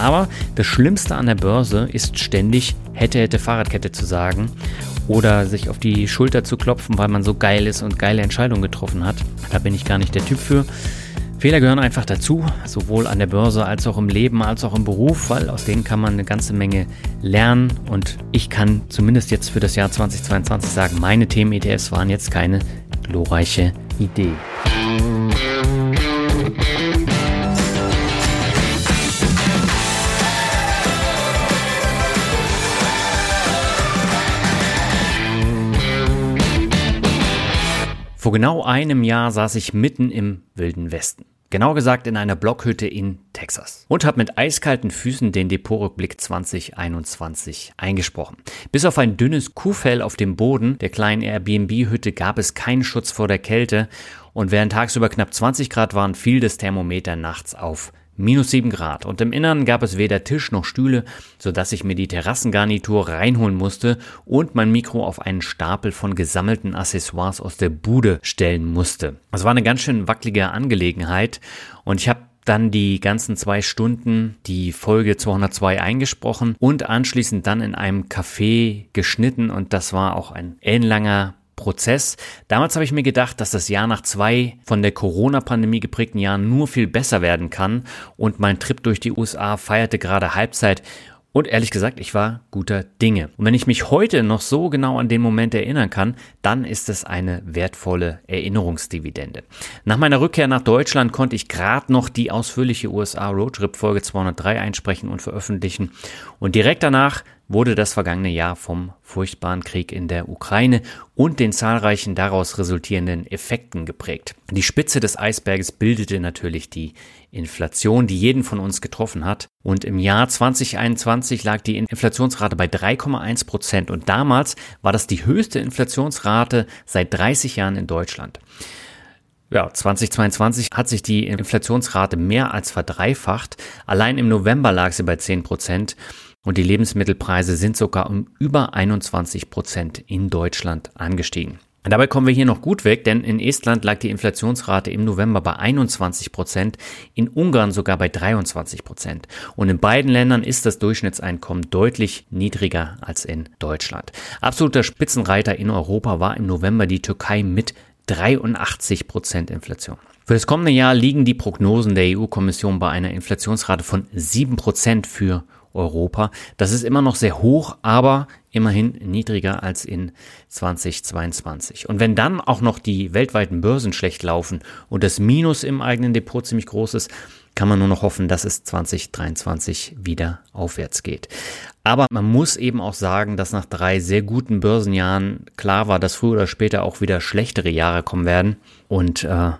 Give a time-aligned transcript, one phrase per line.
[0.00, 4.50] Aber das Schlimmste an der Börse ist ständig hätte, hätte Fahrradkette zu sagen
[5.08, 8.62] oder sich auf die Schulter zu klopfen, weil man so geil ist und geile Entscheidungen
[8.62, 9.16] getroffen hat.
[9.50, 10.64] Da bin ich gar nicht der Typ für.
[11.38, 14.84] Fehler gehören einfach dazu, sowohl an der Börse als auch im Leben, als auch im
[14.84, 16.86] Beruf, weil aus denen kann man eine ganze Menge
[17.22, 17.72] lernen.
[17.90, 22.58] Und ich kann zumindest jetzt für das Jahr 2022 sagen, meine Themen-ETFs waren jetzt keine
[23.02, 24.32] glorreiche Idee.
[38.20, 41.24] Vor genau einem Jahr saß ich mitten im wilden Westen.
[41.48, 43.86] Genau gesagt in einer Blockhütte in Texas.
[43.88, 48.36] Und habe mit eiskalten Füßen den Depotrückblick 2021 eingesprochen.
[48.72, 53.10] Bis auf ein dünnes Kuhfell auf dem Boden der kleinen Airbnb-Hütte gab es keinen Schutz
[53.10, 53.88] vor der Kälte.
[54.34, 59.06] Und während tagsüber knapp 20 Grad waren, fiel das Thermometer nachts auf minus 7 Grad.
[59.06, 61.04] Und im Innern gab es weder Tisch noch Stühle,
[61.38, 66.74] sodass ich mir die Terrassengarnitur reinholen musste und mein Mikro auf einen Stapel von gesammelten
[66.74, 69.16] Accessoires aus der Bude stellen musste.
[69.32, 71.40] Das war eine ganz schön wackelige Angelegenheit.
[71.84, 77.60] Und ich habe dann die ganzen zwei Stunden die Folge 202 eingesprochen und anschließend dann
[77.60, 79.50] in einem Café geschnitten.
[79.50, 82.16] Und das war auch ein ellenlanger Prozess.
[82.48, 86.48] Damals habe ich mir gedacht, dass das Jahr nach zwei von der Corona-Pandemie geprägten Jahren
[86.48, 87.84] nur viel besser werden kann
[88.16, 90.82] und mein Trip durch die USA feierte gerade Halbzeit
[91.32, 93.30] und ehrlich gesagt, ich war guter Dinge.
[93.36, 96.88] Und wenn ich mich heute noch so genau an den Moment erinnern kann, dann ist
[96.88, 99.44] es eine wertvolle Erinnerungsdividende.
[99.84, 104.58] Nach meiner Rückkehr nach Deutschland konnte ich gerade noch die ausführliche USA Roadtrip Folge 203
[104.58, 105.92] einsprechen und veröffentlichen.
[106.40, 110.82] Und direkt danach wurde das vergangene Jahr vom furchtbaren Krieg in der Ukraine
[111.16, 114.36] und den zahlreichen daraus resultierenden Effekten geprägt.
[114.50, 116.94] Die Spitze des Eisberges bildete natürlich die
[117.32, 119.48] Inflation, die jeden von uns getroffen hat.
[119.62, 125.26] Und im Jahr 2021 lag die Inflationsrate bei 3,1 Prozent und damals war das die
[125.26, 128.38] höchste Inflationsrate seit 30 Jahren in Deutschland.
[129.52, 133.56] Ja, 2022 hat sich die Inflationsrate mehr als verdreifacht.
[133.84, 135.96] Allein im November lag sie bei 10 Prozent.
[136.44, 141.58] Und die Lebensmittelpreise sind sogar um über 21 Prozent in Deutschland angestiegen.
[141.82, 145.40] Dabei kommen wir hier noch gut weg, denn in Estland lag die Inflationsrate im November
[145.40, 146.76] bei 21 Prozent,
[147.14, 149.28] in Ungarn sogar bei 23 Prozent.
[149.56, 154.12] Und in beiden Ländern ist das Durchschnittseinkommen deutlich niedriger als in Deutschland.
[154.42, 157.72] Absoluter Spitzenreiter in Europa war im November die Türkei mit
[158.06, 159.96] 83 Prozent Inflation.
[160.26, 165.06] Für das kommende Jahr liegen die Prognosen der EU-Kommission bei einer Inflationsrate von 7 Prozent
[165.06, 165.44] für
[165.74, 166.30] Europa.
[166.56, 170.12] Das ist immer noch sehr hoch, aber immerhin niedriger als in
[170.48, 171.88] 2022.
[171.88, 176.12] Und wenn dann auch noch die weltweiten Börsen schlecht laufen und das Minus im eigenen
[176.12, 177.10] Depot ziemlich groß ist,
[177.54, 181.28] kann man nur noch hoffen, dass es 2023 wieder aufwärts geht.
[181.82, 186.14] Aber man muss eben auch sagen, dass nach drei sehr guten Börsenjahren klar war, dass
[186.14, 188.56] früher oder später auch wieder schlechtere Jahre kommen werden.
[188.88, 189.52] Und äh,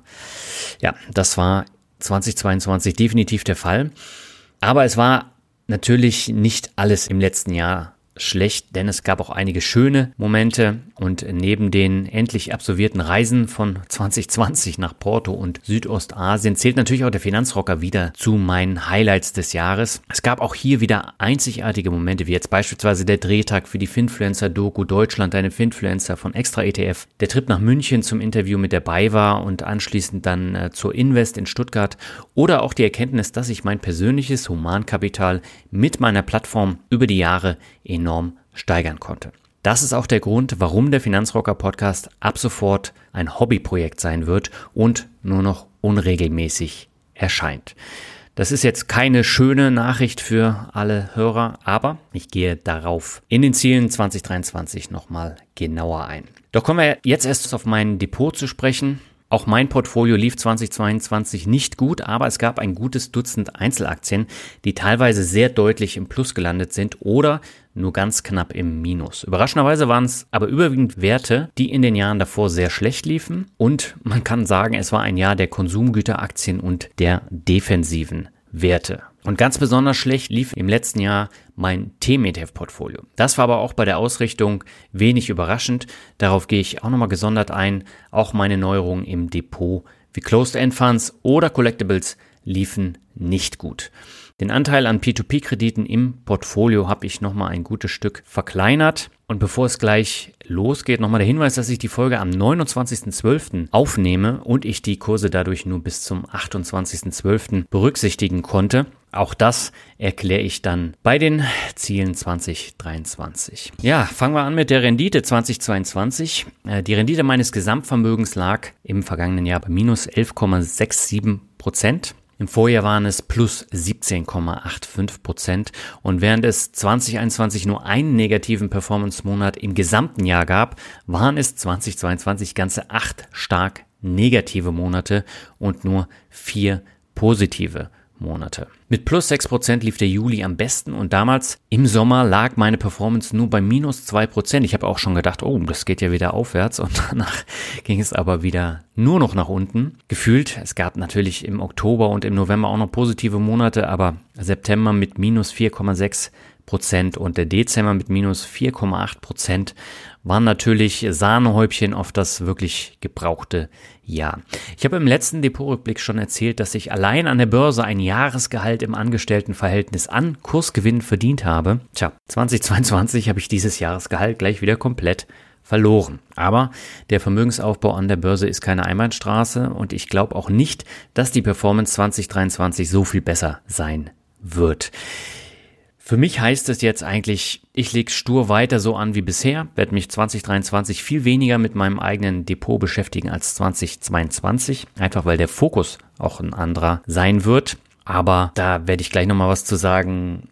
[0.81, 1.65] ja, das war
[1.98, 3.91] 2022 definitiv der Fall.
[4.60, 5.32] Aber es war
[5.70, 11.24] natürlich nicht alles im letzten Jahr schlecht, denn es gab auch einige schöne Momente und
[11.32, 17.20] neben den endlich absolvierten Reisen von 2020 nach Porto und Südostasien zählt natürlich auch der
[17.20, 20.02] Finanzrocker wieder zu meinen Highlights des Jahres.
[20.08, 24.50] Es gab auch hier wieder einzigartige Momente, wie jetzt beispielsweise der Drehtag für die Finfluencer
[24.50, 28.80] Doku Deutschland, eine Finfluencer von Extra ETF, der Trip nach München zum Interview mit der
[28.80, 31.96] BayWa und anschließend dann äh, zur Invest in Stuttgart
[32.34, 35.40] oder auch die Erkenntnis, dass ich mein persönliches Humankapital
[35.70, 39.32] mit meiner Plattform über die Jahre enorm steigern konnte.
[39.62, 44.50] Das ist auch der Grund, warum der Finanzrocker Podcast ab sofort ein Hobbyprojekt sein wird
[44.72, 47.76] und nur noch unregelmäßig erscheint.
[48.37, 53.53] Das ist jetzt keine schöne Nachricht für alle Hörer, aber ich gehe darauf in den
[53.53, 56.25] Zielen 2023 nochmal genauer ein.
[56.53, 59.00] Doch kommen wir jetzt erst auf mein Depot zu sprechen.
[59.28, 64.27] Auch mein Portfolio lief 2022 nicht gut, aber es gab ein gutes Dutzend Einzelaktien,
[64.65, 67.42] die teilweise sehr deutlich im Plus gelandet sind oder
[67.74, 69.24] nur ganz knapp im Minus.
[69.24, 73.96] Überraschenderweise waren es aber überwiegend Werte, die in den Jahren davor sehr schlecht liefen und
[74.02, 79.02] man kann sagen, es war ein Jahr der Konsumgüteraktien und der defensiven Werte.
[79.24, 83.02] Und ganz besonders schlecht lief im letzten Jahr mein Themen-ETF-Portfolio.
[83.16, 85.86] Das war aber auch bei der Ausrichtung wenig überraschend.
[86.18, 87.84] Darauf gehe ich auch nochmal gesondert ein.
[88.10, 89.84] Auch meine Neuerungen im Depot
[90.14, 93.90] wie Closed-End Funds oder Collectibles liefen nicht gut.
[94.41, 99.10] Den Anteil an P2P-Krediten im Portfolio habe ich nochmal ein gutes Stück verkleinert.
[99.27, 103.69] Und bevor es gleich losgeht, nochmal der Hinweis, dass ich die Folge am 29.12.
[103.71, 107.66] aufnehme und ich die Kurse dadurch nur bis zum 28.12.
[107.69, 108.87] berücksichtigen konnte.
[109.13, 111.45] Auch das erkläre ich dann bei den
[111.75, 113.72] Zielen 2023.
[113.83, 116.47] Ja, fangen wir an mit der Rendite 2022.
[116.66, 122.15] Äh, die Rendite meines Gesamtvermögens lag im vergangenen Jahr bei minus 11,67 Prozent.
[122.41, 125.72] Im Vorjahr waren es plus 17,85 Prozent.
[126.01, 132.54] Und während es 2021 nur einen negativen Performance-Monat im gesamten Jahr gab, waren es 2022
[132.54, 135.27] ganze acht stark negative Monate
[135.59, 136.83] und nur vier
[137.15, 138.66] positive Monate.
[138.88, 143.36] Mit plus 6% lief der Juli am besten und damals im Sommer lag meine Performance
[143.36, 144.62] nur bei minus 2%.
[144.62, 147.44] Ich habe auch schon gedacht, oh, das geht ja wieder aufwärts und danach
[147.84, 149.98] ging es aber wieder nur noch nach unten.
[150.08, 154.92] Gefühlt, es gab natürlich im Oktober und im November auch noch positive Monate, aber September
[154.92, 156.30] mit minus 4,6
[156.66, 159.74] Prozent und der Dezember mit minus 4,8 Prozent
[160.22, 163.68] waren natürlich Sahnehäubchen auf das wirklich gebrauchte
[164.10, 164.41] Jahr.
[164.77, 168.83] Ich habe im letzten Depotrückblick schon erzählt, dass ich allein an der Börse ein Jahresgehalt
[168.83, 171.80] im Angestelltenverhältnis an Kursgewinn verdient habe.
[171.95, 175.27] Tja, 2022 habe ich dieses Jahresgehalt gleich wieder komplett
[175.62, 176.18] verloren.
[176.34, 176.71] Aber
[177.10, 180.84] der Vermögensaufbau an der Börse ist keine Einbahnstraße und ich glaube auch nicht,
[181.15, 184.10] dass die Performance 2023 so viel besser sein
[184.41, 184.91] wird.
[186.02, 189.94] Für mich heißt es jetzt eigentlich, ich lege stur weiter so an wie bisher, werde
[189.94, 195.98] mich 2023 viel weniger mit meinem eigenen Depot beschäftigen als 2022, einfach weil der Fokus
[196.18, 197.76] auch ein anderer sein wird.
[198.06, 200.48] Aber da werde ich gleich nochmal was zu sagen.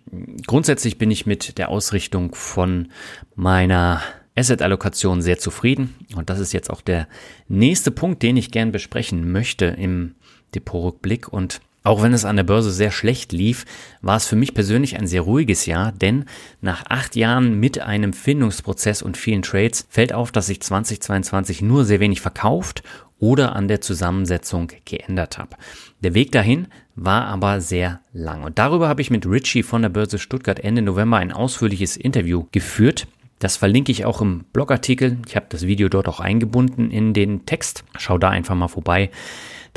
[0.47, 2.89] Grundsätzlich bin ich mit der Ausrichtung von
[3.35, 4.03] meiner
[4.37, 5.95] Asset-Allokation sehr zufrieden.
[6.15, 7.09] Und das ist jetzt auch der
[7.49, 10.15] nächste Punkt, den ich gern besprechen möchte im
[10.55, 11.33] Depotrückblick.
[11.33, 13.65] Und auch wenn es an der Börse sehr schlecht lief,
[14.03, 16.27] war es für mich persönlich ein sehr ruhiges Jahr, denn
[16.61, 21.87] nach acht Jahren mit einem Findungsprozess und vielen Trades fällt auf, dass ich 2022 nur
[21.87, 22.83] sehr wenig verkauft
[23.19, 25.57] oder an der Zusammensetzung geändert habe.
[26.03, 29.89] Der Weg dahin war aber sehr lang und darüber habe ich mit Richie von der
[29.89, 33.07] Börse Stuttgart Ende November ein ausführliches Interview geführt.
[33.39, 35.17] Das verlinke ich auch im Blogartikel.
[35.27, 37.83] Ich habe das Video dort auch eingebunden in den Text.
[37.97, 39.11] Schau da einfach mal vorbei.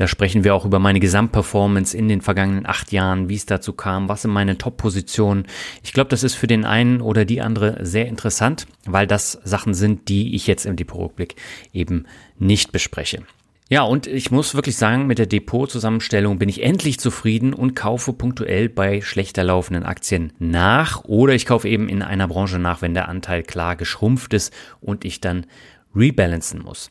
[0.02, 3.72] Da sprechen wir auch über meine Gesamtperformance in den vergangenen acht Jahren, wie es dazu
[3.72, 5.46] kam, was sind meine Top-Positionen.
[5.84, 9.76] Ich glaube, das ist für den einen oder die andere sehr interessant, weil das Sachen
[9.76, 11.36] sind, die ich jetzt im Depotrückblick
[11.72, 12.08] eben
[12.40, 13.22] nicht bespreche.
[13.70, 18.12] Ja, und ich muss wirklich sagen, mit der Depotzusammenstellung bin ich endlich zufrieden und kaufe
[18.12, 22.96] punktuell bei schlechter laufenden Aktien nach oder ich kaufe eben in einer Branche nach, wenn
[22.96, 25.46] der Anteil klar geschrumpft ist und ich dann
[25.96, 26.90] rebalancen muss.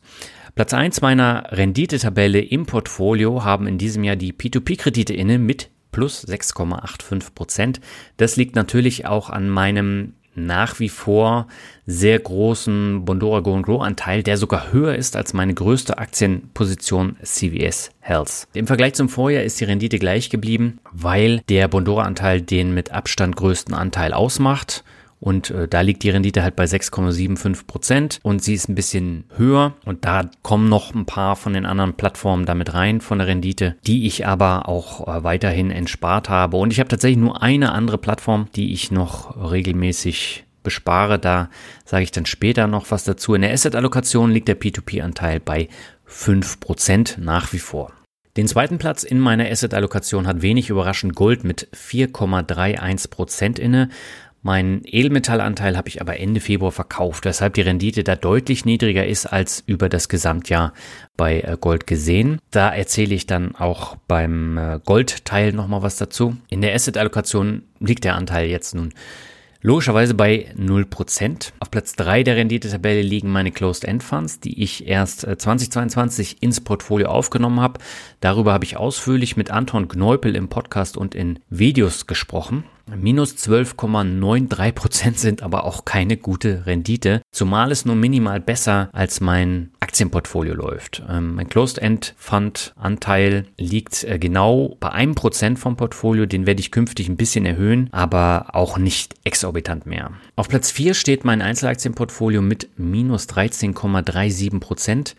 [0.53, 6.27] Platz 1 meiner Renditetabelle im Portfolio haben in diesem Jahr die P2P-Kredite inne mit plus
[6.27, 7.81] 6,85 Prozent.
[8.17, 11.47] Das liegt natürlich auch an meinem nach wie vor
[11.85, 17.91] sehr großen Bondora Go Grow Anteil, der sogar höher ist als meine größte Aktienposition CVS
[17.99, 18.47] Health.
[18.53, 22.91] Im Vergleich zum Vorjahr ist die Rendite gleich geblieben, weil der Bondora Anteil den mit
[22.91, 24.83] Abstand größten Anteil ausmacht.
[25.21, 29.25] Und äh, da liegt die Rendite halt bei 6,75 Prozent und sie ist ein bisschen
[29.37, 29.75] höher.
[29.85, 33.77] Und da kommen noch ein paar von den anderen Plattformen damit rein von der Rendite,
[33.85, 36.57] die ich aber auch äh, weiterhin entspart habe.
[36.57, 41.19] Und ich habe tatsächlich nur eine andere Plattform, die ich noch regelmäßig bespare.
[41.19, 41.49] Da
[41.85, 43.35] sage ich dann später noch was dazu.
[43.35, 45.69] In der Asset-Allokation liegt der P2P-Anteil bei
[46.09, 47.93] 5% nach wie vor.
[48.37, 53.89] Den zweiten Platz in meiner Asset-Allokation hat wenig überraschend Gold mit 4,31% inne.
[54.43, 59.27] Meinen Edelmetallanteil habe ich aber Ende Februar verkauft, weshalb die Rendite da deutlich niedriger ist
[59.27, 60.73] als über das Gesamtjahr
[61.15, 62.39] bei äh, Gold gesehen.
[62.49, 66.37] Da erzähle ich dann auch beim äh, Goldteil nochmal was dazu.
[66.49, 68.93] In der Asset-Allokation liegt der Anteil jetzt nun
[69.63, 71.51] Logischerweise bei 0%.
[71.59, 76.61] Auf Platz 3 der Renditetabelle liegen meine Closed-End Funds, die ich erst 2022 äh, ins
[76.61, 77.79] Portfolio aufgenommen habe.
[78.21, 82.63] Darüber habe ich ausführlich mit Anton Gneupel im Podcast und in Videos gesprochen.
[82.93, 89.21] Minus 12,93 Prozent sind aber auch keine gute Rendite, zumal es nur minimal besser als
[89.21, 91.03] mein Aktienportfolio läuft.
[91.09, 97.09] Ähm, mein Closed-End-Fund-Anteil liegt äh, genau bei einem Prozent vom Portfolio, den werde ich künftig
[97.09, 100.11] ein bisschen erhöhen, aber auch nicht exorbitant mehr.
[100.35, 105.15] Auf Platz 4 steht mein Einzelaktienportfolio mit minus 13,37 Prozent.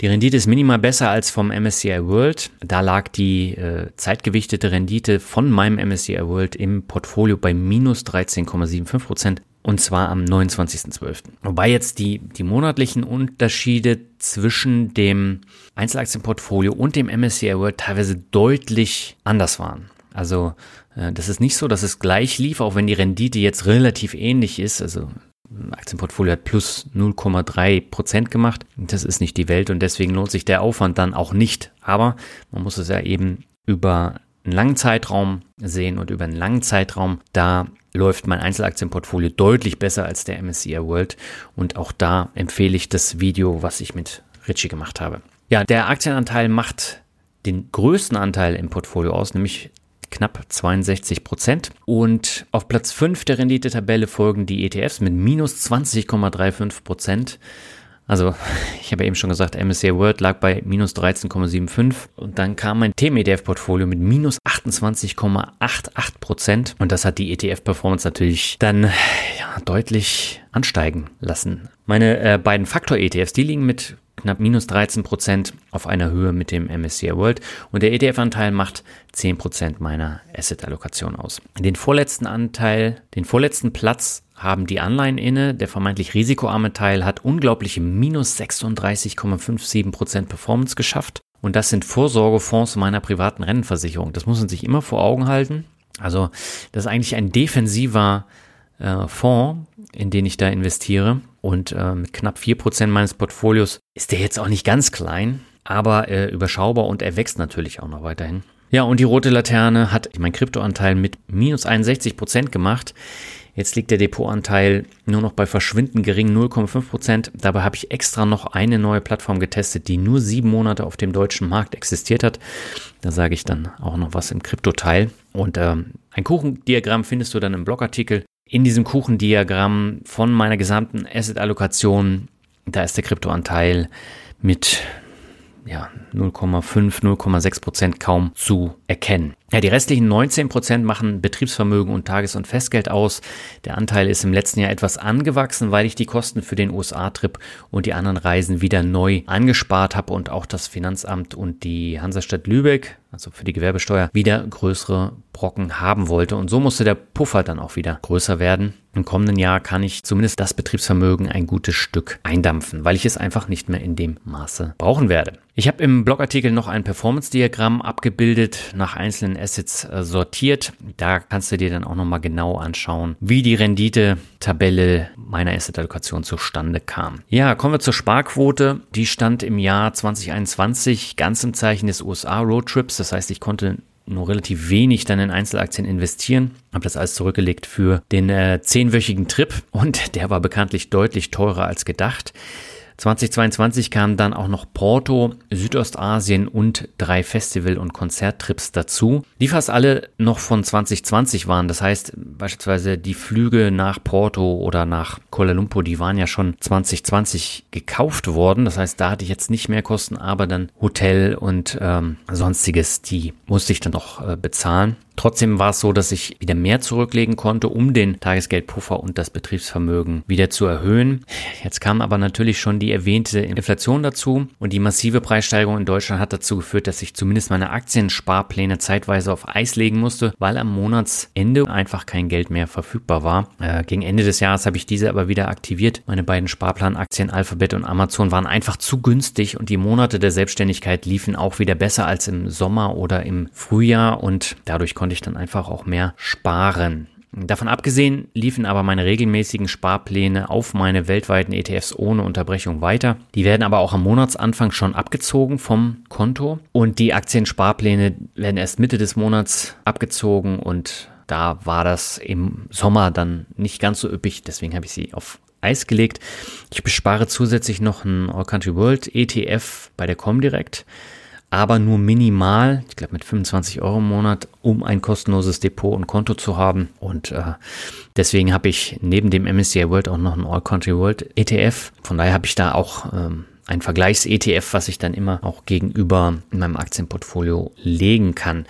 [0.00, 2.50] Die Rendite ist minimal besser als vom MSCI World.
[2.60, 8.98] Da lag die äh, zeitgewichtete Rendite von meinem MSCI World im Portfolio bei minus 13,75
[8.98, 9.42] Prozent.
[9.62, 11.24] Und zwar am 29.12.
[11.42, 15.42] Wobei jetzt die, die monatlichen Unterschiede zwischen dem
[15.74, 19.90] Einzelaktienportfolio und dem MSCI World teilweise deutlich anders waren.
[20.14, 20.54] Also
[20.96, 24.14] äh, das ist nicht so, dass es gleich lief, auch wenn die Rendite jetzt relativ
[24.14, 24.80] ähnlich ist.
[24.80, 25.10] Also
[25.72, 28.64] Aktienportfolio hat plus 0,3 Prozent gemacht.
[28.76, 31.72] Das ist nicht die Welt und deswegen lohnt sich der Aufwand dann auch nicht.
[31.80, 32.16] Aber
[32.50, 37.20] man muss es ja eben über einen langen Zeitraum sehen und über einen langen Zeitraum,
[37.32, 41.16] da läuft mein Einzelaktienportfolio deutlich besser als der MSCI World
[41.56, 45.20] und auch da empfehle ich das Video, was ich mit Richie gemacht habe.
[45.48, 47.02] Ja, der Aktienanteil macht
[47.46, 49.70] den größten Anteil im Portfolio aus, nämlich
[50.10, 51.70] knapp 62 Prozent.
[51.86, 57.38] Und auf Platz 5 der Renditetabelle folgen die ETFs mit minus 20,35 Prozent.
[58.06, 58.34] Also,
[58.80, 62.92] ich habe eben schon gesagt, MSCI World lag bei minus 13,75% und dann kam mein
[62.96, 68.82] Themen-ETF-Portfolio mit minus 28,88 Prozent und das hat die ETF-Performance natürlich dann
[69.38, 71.68] ja, deutlich ansteigen lassen.
[71.86, 76.50] Meine äh, beiden Faktor-ETFs, die liegen mit knapp minus 13 Prozent auf einer Höhe mit
[76.50, 77.40] dem MSCI World
[77.72, 81.40] und der ETF-Anteil macht 10 Prozent meiner Asset-Allokation aus.
[81.58, 85.54] Den vorletzten Anteil, den vorletzten Platz haben die Anleihen inne.
[85.54, 91.20] Der vermeintlich risikoarme Teil hat unglaubliche minus 36,57% Performance geschafft.
[91.42, 94.12] Und das sind Vorsorgefonds meiner privaten Rentenversicherung.
[94.12, 95.64] Das muss man sich immer vor Augen halten.
[95.98, 96.30] Also
[96.72, 98.26] das ist eigentlich ein defensiver
[98.78, 101.20] äh, Fonds, in den ich da investiere.
[101.40, 106.08] Und äh, mit knapp 4% meines Portfolios ist der jetzt auch nicht ganz klein, aber
[106.08, 108.42] äh, überschaubar und er wächst natürlich auch noch weiterhin.
[108.70, 112.94] Ja, und die rote Laterne hat mein Kryptoanteil mit minus 61% gemacht.
[113.56, 117.32] Jetzt liegt der Depotanteil nur noch bei verschwindend geringen 0,5 Prozent.
[117.34, 121.12] Dabei habe ich extra noch eine neue Plattform getestet, die nur sieben Monate auf dem
[121.12, 122.38] deutschen Markt existiert hat.
[123.00, 125.10] Da sage ich dann auch noch was im Kryptoteil.
[125.32, 128.24] Und ähm, ein Kuchendiagramm findest du dann im Blogartikel.
[128.52, 132.26] In diesem Kuchendiagramm von meiner gesamten Asset-Allokation,
[132.66, 133.88] da ist der Kryptoanteil
[134.42, 134.82] mit
[135.66, 139.34] ja, 0,5, 0,6 Prozent kaum zu erkennen.
[139.52, 143.20] Ja, die restlichen 19 Prozent machen Betriebsvermögen und Tages- und Festgeld aus.
[143.64, 147.38] Der Anteil ist im letzten Jahr etwas angewachsen, weil ich die Kosten für den USA-Trip
[147.70, 152.46] und die anderen Reisen wieder neu angespart habe und auch das Finanzamt und die Hansestadt
[152.46, 156.36] Lübeck, also für die Gewerbesteuer, wieder größere Brocken haben wollte.
[156.36, 158.74] Und so musste der Puffer dann auch wieder größer werden.
[158.92, 163.16] Im kommenden Jahr kann ich zumindest das Betriebsvermögen ein gutes Stück eindampfen, weil ich es
[163.16, 165.38] einfach nicht mehr in dem Maße brauchen werde.
[165.54, 170.72] Ich habe im Blogartikel noch ein Performance-Diagramm abgebildet, nach einzelnen Assets äh, sortiert.
[170.96, 176.80] Da kannst du dir dann auch nochmal genau anschauen, wie die Rendite-Tabelle meiner Asset-Allokation zustande
[176.80, 177.20] kam.
[177.28, 178.80] Ja, kommen wir zur Sparquote.
[178.94, 182.96] Die stand im Jahr 2021 ganz im Zeichen des USA-Roadtrips.
[182.96, 183.76] Das heißt, ich konnte
[184.10, 186.52] nur relativ wenig dann in Einzelaktien investieren.
[186.72, 191.66] Habe das alles zurückgelegt für den äh, zehnwöchigen Trip und der war bekanntlich deutlich teurer
[191.66, 192.32] als gedacht.
[193.00, 199.70] 2022 kamen dann auch noch Porto, Südostasien und drei Festival- und Konzerttrips dazu, die fast
[199.70, 201.66] alle noch von 2020 waren.
[201.66, 206.56] Das heißt, beispielsweise die Flüge nach Porto oder nach Kuala Lumpur, die waren ja schon
[206.60, 208.66] 2020 gekauft worden.
[208.66, 213.00] Das heißt, da hatte ich jetzt nicht mehr Kosten, aber dann Hotel und ähm, sonstiges,
[213.00, 214.96] die musste ich dann noch äh, bezahlen.
[215.20, 219.28] Trotzdem war es so, dass ich wieder mehr zurücklegen konnte, um den Tagesgeldpuffer und das
[219.28, 221.26] Betriebsvermögen wieder zu erhöhen.
[221.62, 226.22] Jetzt kam aber natürlich schon die erwähnte Inflation dazu und die massive Preissteigerung in Deutschland
[226.22, 230.74] hat dazu geführt, dass ich zumindest meine Aktiensparpläne zeitweise auf Eis legen musste, weil am
[230.74, 233.50] Monatsende einfach kein Geld mehr verfügbar war.
[233.60, 236.00] Äh, gegen Ende des Jahres habe ich diese aber wieder aktiviert.
[236.06, 241.04] Meine beiden Sparplanaktien Alphabet und Amazon waren einfach zu günstig und die Monate der Selbstständigkeit
[241.04, 245.22] liefen auch wieder besser als im Sommer oder im Frühjahr und dadurch konnte konnte ich
[245.22, 247.08] dann einfach auch mehr sparen.
[247.32, 253.16] Davon abgesehen liefen aber meine regelmäßigen Sparpläne auf meine weltweiten ETFs ohne Unterbrechung weiter.
[253.34, 258.78] Die werden aber auch am Monatsanfang schon abgezogen vom Konto und die Aktiensparpläne werden erst
[258.78, 264.44] Mitte des Monats abgezogen und da war das im Sommer dann nicht ganz so üppig,
[264.44, 266.20] deswegen habe ich sie auf Eis gelegt.
[266.72, 270.84] Ich bespare zusätzlich noch einen All Country World ETF bei der Comdirect
[271.50, 276.06] aber nur minimal, ich glaube mit 25 Euro im Monat, um ein kostenloses Depot und
[276.06, 276.90] Konto zu haben.
[277.00, 277.54] Und äh,
[278.16, 281.92] deswegen habe ich neben dem MSCI World auch noch einen All Country World ETF.
[282.02, 286.38] Von daher habe ich da auch ähm, ein Vergleichs-ETF, was ich dann immer auch gegenüber
[286.52, 288.64] in meinem Aktienportfolio legen kann.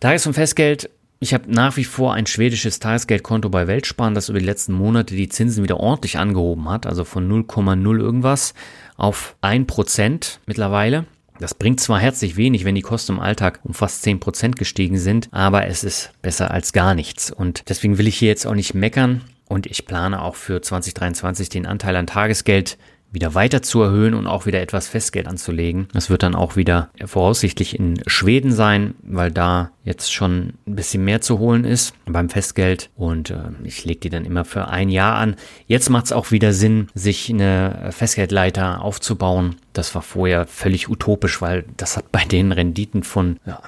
[0.00, 4.38] Tages- und Festgeld ich habe nach wie vor ein schwedisches Tagesgeldkonto bei Weltsparen, das über
[4.38, 8.54] die letzten Monate die Zinsen wieder ordentlich angehoben hat, also von 0,0 irgendwas
[8.96, 11.06] auf 1% mittlerweile.
[11.38, 15.28] Das bringt zwar herzlich wenig, wenn die Kosten im Alltag um fast 10% gestiegen sind,
[15.30, 17.30] aber es ist besser als gar nichts.
[17.30, 21.48] Und deswegen will ich hier jetzt auch nicht meckern und ich plane auch für 2023
[21.48, 22.76] den Anteil an Tagesgeld
[23.10, 25.88] wieder weiter zu erhöhen und auch wieder etwas Festgeld anzulegen.
[25.92, 31.04] Das wird dann auch wieder voraussichtlich in Schweden sein, weil da jetzt schon ein bisschen
[31.04, 34.90] mehr zu holen ist beim Festgeld und äh, ich lege die dann immer für ein
[34.90, 35.36] Jahr an.
[35.66, 39.56] Jetzt macht es auch wieder Sinn, sich eine Festgeldleiter aufzubauen.
[39.72, 43.62] Das war vorher völlig utopisch, weil das hat bei den Renditen von ja,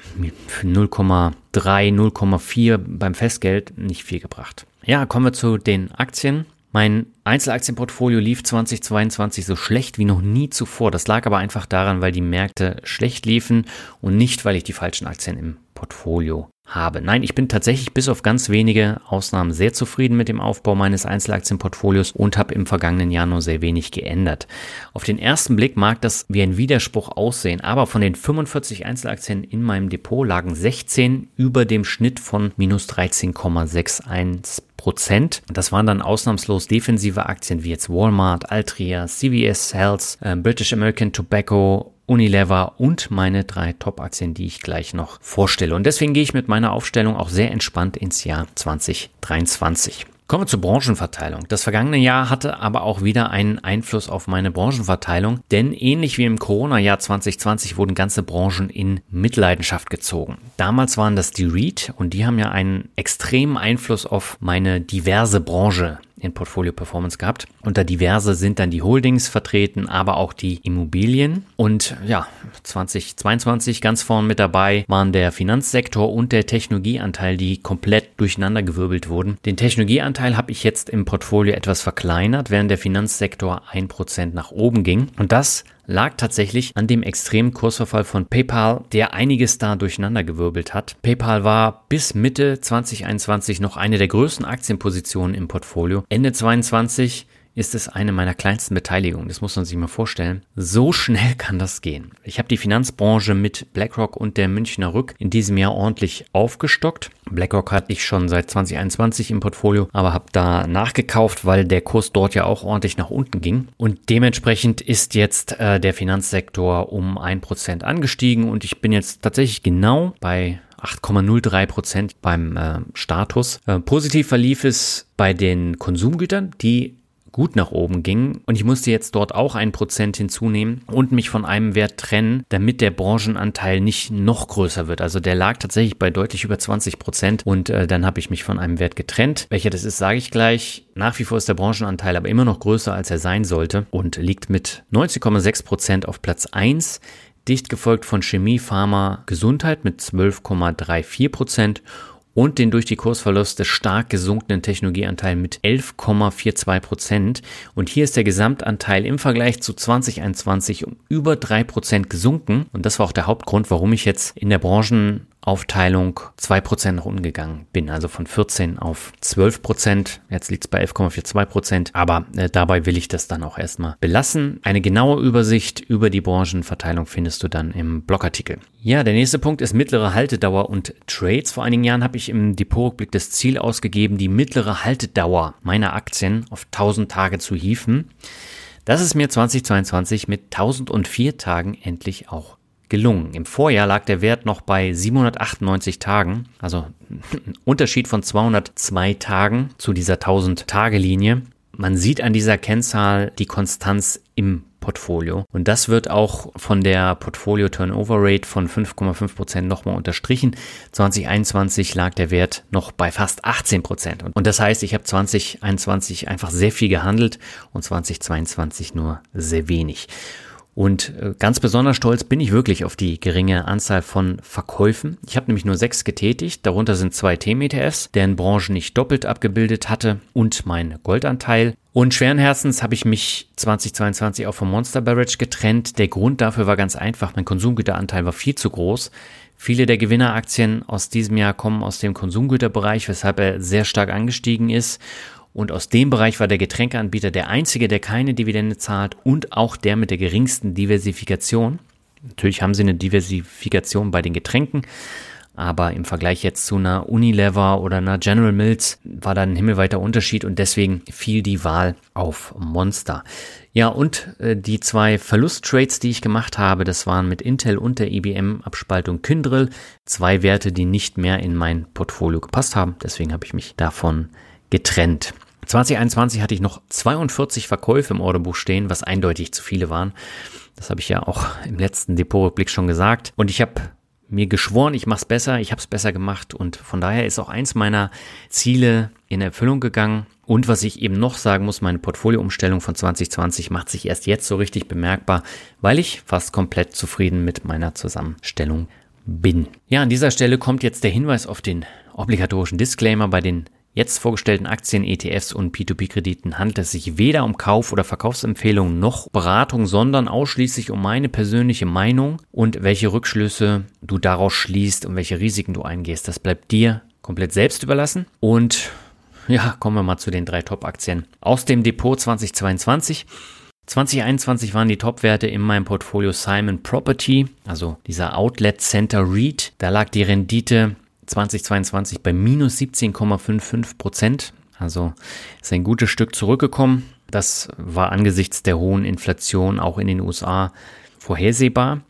[0.62, 4.66] 0,3, 0,4 beim Festgeld nicht viel gebracht.
[4.85, 6.47] Ja, kommen wir zu den Aktien.
[6.72, 10.92] Mein Einzelaktienportfolio lief 2022 so schlecht wie noch nie zuvor.
[10.92, 13.66] Das lag aber einfach daran, weil die Märkte schlecht liefen
[14.00, 17.00] und nicht, weil ich die falschen Aktien im Portfolio habe.
[17.00, 21.06] Nein, ich bin tatsächlich bis auf ganz wenige Ausnahmen sehr zufrieden mit dem Aufbau meines
[21.06, 24.46] Einzelaktienportfolios und habe im vergangenen Jahr nur sehr wenig geändert.
[24.92, 29.44] Auf den ersten Blick mag das wie ein Widerspruch aussehen, aber von den 45 Einzelaktien
[29.44, 35.42] in meinem Depot lagen 16 über dem Schnitt von minus 13,61 Prozent.
[35.52, 41.12] Das waren dann ausnahmslos defensive Aktien wie jetzt Walmart, Altria, CVS Health, äh, British American
[41.12, 45.76] Tobacco Unilever und meine drei Top-Aktien, die ich gleich noch vorstelle.
[45.76, 50.06] Und deswegen gehe ich mit meiner Aufstellung auch sehr entspannt ins Jahr 2023.
[50.30, 51.46] Kommen wir zur Branchenverteilung.
[51.48, 56.24] Das vergangene Jahr hatte aber auch wieder einen Einfluss auf meine Branchenverteilung, denn ähnlich wie
[56.24, 60.38] im Corona-Jahr 2020 wurden ganze Branchen in Mitleidenschaft gezogen.
[60.56, 65.40] Damals waren das die REIT und die haben ja einen extremen Einfluss auf meine diverse
[65.40, 67.46] Branche in Portfolio Performance gehabt.
[67.62, 71.44] Unter diverse sind dann die Holdings vertreten, aber auch die Immobilien.
[71.56, 72.26] Und ja,
[72.62, 79.38] 2022 ganz vorn mit dabei waren der Finanzsektor und der Technologieanteil, die komplett durcheinandergewirbelt wurden.
[79.44, 84.50] Den Technologieanteil habe ich jetzt im Portfolio etwas verkleinert, während der Finanzsektor ein Prozent nach
[84.50, 85.08] oben ging.
[85.18, 90.97] Und das lag tatsächlich an dem extremen Kursverfall von PayPal, der einiges da durcheinandergewirbelt hat.
[91.02, 96.04] PayPal war bis Mitte 2021 noch eine der größten Aktienpositionen im Portfolio.
[96.09, 99.28] Ende 2022 ist es eine meiner kleinsten Beteiligungen.
[99.28, 100.42] Das muss man sich mal vorstellen.
[100.57, 102.12] So schnell kann das gehen.
[102.23, 107.11] Ich habe die Finanzbranche mit BlackRock und der Münchner Rück in diesem Jahr ordentlich aufgestockt.
[107.30, 112.12] BlackRock hatte ich schon seit 2021 im Portfolio, aber habe da nachgekauft, weil der Kurs
[112.12, 113.69] dort ja auch ordentlich nach unten ging.
[113.76, 119.23] Und dementsprechend ist jetzt äh, der Finanzsektor um ein Prozent angestiegen und ich bin jetzt
[119.23, 123.61] tatsächlich genau bei 8,03 Prozent beim äh, Status.
[123.66, 126.97] Äh, positiv verlief es bei den Konsumgütern, die
[127.32, 128.40] gut nach oben ging.
[128.47, 132.45] Und ich musste jetzt dort auch ein Prozent hinzunehmen und mich von einem Wert trennen,
[132.49, 135.00] damit der Branchenanteil nicht noch größer wird.
[135.00, 138.45] Also der lag tatsächlich bei deutlich über 20 Prozent und äh, dann habe ich mich
[138.45, 139.47] von einem Wert getrennt.
[139.50, 140.86] Welcher das ist, sage ich gleich.
[140.95, 144.16] Nach wie vor ist der Branchenanteil aber immer noch größer, als er sein sollte und
[144.16, 147.00] liegt mit 90,6 Prozent auf Platz 1
[147.49, 151.82] dicht gefolgt von Chemie, Pharma, Gesundheit mit 12,34 Prozent
[152.34, 157.43] und den durch die Kursverluste stark gesunkenen Technologieanteil mit 11,42 Prozent.
[157.75, 162.66] Und hier ist der Gesamtanteil im Vergleich zu 2021 um über drei Prozent gesunken.
[162.73, 167.06] Und das war auch der Hauptgrund, warum ich jetzt in der Branchen Aufteilung 2% nach
[167.06, 170.20] unten gegangen bin, also von 14 auf 12%.
[170.28, 174.60] Jetzt liegt es bei 11,42%, aber äh, dabei will ich das dann auch erstmal belassen.
[174.62, 178.58] Eine genaue Übersicht über die Branchenverteilung findest du dann im Blogartikel.
[178.82, 181.52] Ja, der nächste Punkt ist mittlere Haltedauer und Trades.
[181.52, 186.44] Vor einigen Jahren habe ich im Depotrückblick das Ziel ausgegeben, die mittlere Haltedauer meiner Aktien
[186.50, 188.10] auf 1000 Tage zu hieven.
[188.84, 192.56] Das ist mir 2022 mit 1004 Tagen endlich auch
[192.90, 193.32] gelungen.
[193.32, 199.70] Im Vorjahr lag der Wert noch bei 798 Tagen, also ein Unterschied von 202 Tagen
[199.78, 201.42] zu dieser 1000-Tage-Linie.
[201.74, 205.44] Man sieht an dieser Kennzahl die Konstanz im Portfolio.
[205.52, 210.56] Und das wird auch von der Portfolio Turnover Rate von 5,5 Prozent nochmal unterstrichen.
[210.92, 213.82] 2021 lag der Wert noch bei fast 18%.
[213.82, 214.24] Prozent.
[214.34, 217.38] Und das heißt, ich habe 2021 einfach sehr viel gehandelt
[217.72, 220.08] und 2022 nur sehr wenig.
[220.80, 225.19] Und äh, ganz besonders stolz bin ich wirklich auf die geringe Anzahl von Verkäufen.
[225.26, 229.90] Ich habe nämlich nur sechs getätigt, darunter sind zwei Themen-ETFs, deren Branche nicht doppelt abgebildet
[229.90, 231.75] hatte und mein Goldanteil.
[231.93, 235.99] Und schweren Herzens habe ich mich 2022 auch vom Monster Beverage getrennt.
[235.99, 239.10] Der Grund dafür war ganz einfach, mein Konsumgüteranteil war viel zu groß.
[239.58, 244.71] Viele der Gewinneraktien aus diesem Jahr kommen aus dem Konsumgüterbereich, weshalb er sehr stark angestiegen
[244.71, 244.99] ist.
[245.52, 249.76] Und aus dem Bereich war der Getränkeanbieter der einzige, der keine Dividende zahlt und auch
[249.76, 251.80] der mit der geringsten Diversifikation.
[252.23, 254.82] Natürlich haben sie eine Diversifikation bei den Getränken,
[255.56, 259.99] aber im Vergleich jetzt zu einer Unilever oder einer General Mills war da ein himmelweiter
[259.99, 263.25] Unterschied und deswegen fiel die Wahl auf Monster.
[263.73, 267.99] Ja, und äh, die zwei Verlusttrades, die ich gemacht habe, das waren mit Intel und
[267.99, 269.71] der IBM-Abspaltung Kyndryl.
[270.04, 272.97] Zwei Werte, die nicht mehr in mein Portfolio gepasst haben.
[273.02, 274.30] Deswegen habe ich mich davon
[274.71, 275.35] getrennt.
[275.67, 280.13] 2021 hatte ich noch 42 Verkäufe im Orderbuch stehen, was eindeutig zu viele waren.
[280.75, 283.33] Das habe ich ja auch im letzten Depotrückblick schon gesagt.
[283.37, 283.75] Und ich habe
[284.30, 287.39] mir geschworen, ich mache es besser, ich habe es besser gemacht und von daher ist
[287.39, 288.11] auch eins meiner
[288.49, 290.26] Ziele in Erfüllung gegangen.
[290.47, 294.47] Und was ich eben noch sagen muss, meine Portfolioumstellung von 2020 macht sich erst jetzt
[294.47, 295.43] so richtig bemerkbar,
[295.80, 298.89] weil ich fast komplett zufrieden mit meiner Zusammenstellung
[299.26, 299.69] bin.
[299.89, 303.67] Ja, an dieser Stelle kommt jetzt der Hinweis auf den obligatorischen Disclaimer bei den
[304.00, 309.28] jetzt vorgestellten Aktien, ETFs und P2P-Krediten handelt es sich weder um Kauf- oder Verkaufsempfehlungen noch
[309.28, 315.39] Beratung, sondern ausschließlich um meine persönliche Meinung und welche Rückschlüsse du daraus schließt und welche
[315.39, 316.28] Risiken du eingehst.
[316.28, 318.25] Das bleibt dir komplett selbst überlassen.
[318.41, 318.91] Und
[319.49, 323.26] ja, kommen wir mal zu den drei Top-Aktien aus dem Depot 2022.
[323.84, 329.75] 2021 waren die Top-Werte in meinem Portfolio Simon Property, also dieser Outlet Center REIT.
[329.76, 330.97] Da lag die Rendite
[331.30, 334.52] 2022 bei minus 17,55 Prozent.
[334.78, 335.12] Also
[335.60, 337.04] ist ein gutes Stück zurückgekommen.
[337.30, 340.73] Das war angesichts der hohen Inflation auch in den USA
[341.19, 342.00] vorhersehbar.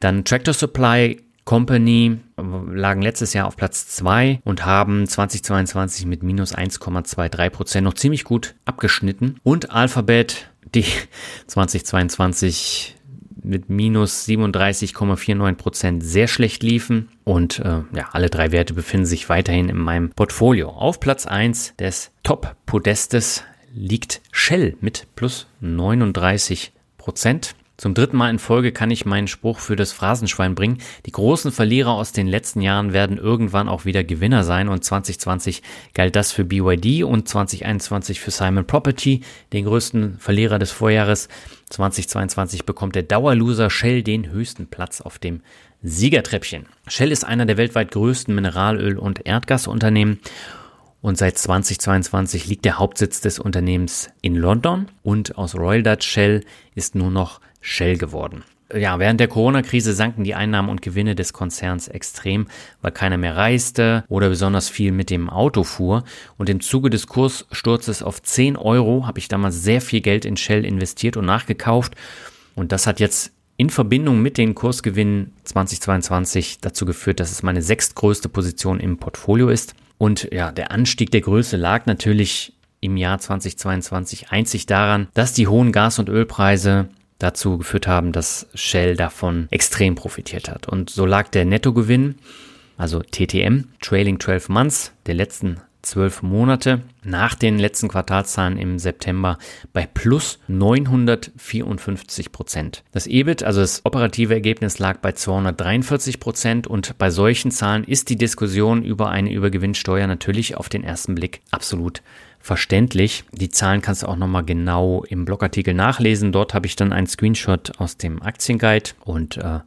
[0.00, 6.54] Dann Tractor Supply Company lagen letztes Jahr auf Platz 2 und haben 2022 mit minus
[6.54, 9.36] 1,23 Prozent noch ziemlich gut abgeschnitten.
[9.42, 10.84] Und Alphabet, die
[11.46, 12.96] 2022
[13.42, 17.08] mit minus 37,49 Prozent sehr schlecht liefen.
[17.24, 20.70] Und äh, ja, alle drei Werte befinden sich weiterhin in meinem Portfolio.
[20.70, 27.54] Auf Platz 1 des Top-Podestes liegt Shell mit plus 39 Prozent.
[27.80, 30.82] Zum dritten Mal in Folge kann ich meinen Spruch für das Phrasenschwein bringen.
[31.06, 35.62] Die großen Verlierer aus den letzten Jahren werden irgendwann auch wieder Gewinner sein und 2020
[35.94, 39.22] galt das für BYD und 2021 für Simon Property,
[39.54, 41.28] den größten Verlierer des Vorjahres.
[41.70, 45.40] 2022 bekommt der Dauerloser Shell den höchsten Platz auf dem
[45.82, 46.66] Siegertreppchen.
[46.86, 50.20] Shell ist einer der weltweit größten Mineralöl- und Erdgasunternehmen
[51.00, 56.44] und seit 2022 liegt der Hauptsitz des Unternehmens in London und aus Royal Dutch Shell
[56.74, 58.44] ist nur noch Shell geworden.
[58.72, 62.46] Ja, während der Corona-Krise sanken die Einnahmen und Gewinne des Konzerns extrem,
[62.82, 66.04] weil keiner mehr reiste oder besonders viel mit dem Auto fuhr.
[66.36, 70.36] Und im Zuge des Kurssturzes auf 10 Euro habe ich damals sehr viel Geld in
[70.36, 71.96] Shell investiert und nachgekauft.
[72.54, 77.62] Und das hat jetzt in Verbindung mit den Kursgewinnen 2022 dazu geführt, dass es meine
[77.62, 79.74] sechstgrößte Position im Portfolio ist.
[79.98, 85.48] Und ja, der Anstieg der Größe lag natürlich im Jahr 2022 einzig daran, dass die
[85.48, 86.88] hohen Gas- und Ölpreise
[87.20, 90.68] dazu geführt haben, dass Shell davon extrem profitiert hat.
[90.68, 92.16] Und so lag der Nettogewinn,
[92.76, 99.38] also TTM, Trailing 12 Months, der letzten zwölf Monate nach den letzten Quartalszahlen im September
[99.72, 102.82] bei plus 954 Prozent.
[102.92, 108.10] Das EBIT, also das operative Ergebnis, lag bei 243 Prozent und bei solchen Zahlen ist
[108.10, 112.02] die Diskussion über eine Übergewinnsteuer natürlich auf den ersten Blick absolut
[112.40, 113.24] verständlich.
[113.32, 116.32] Die Zahlen kannst du auch nochmal genau im Blogartikel nachlesen.
[116.32, 119.60] Dort habe ich dann einen Screenshot aus dem Aktienguide und äh,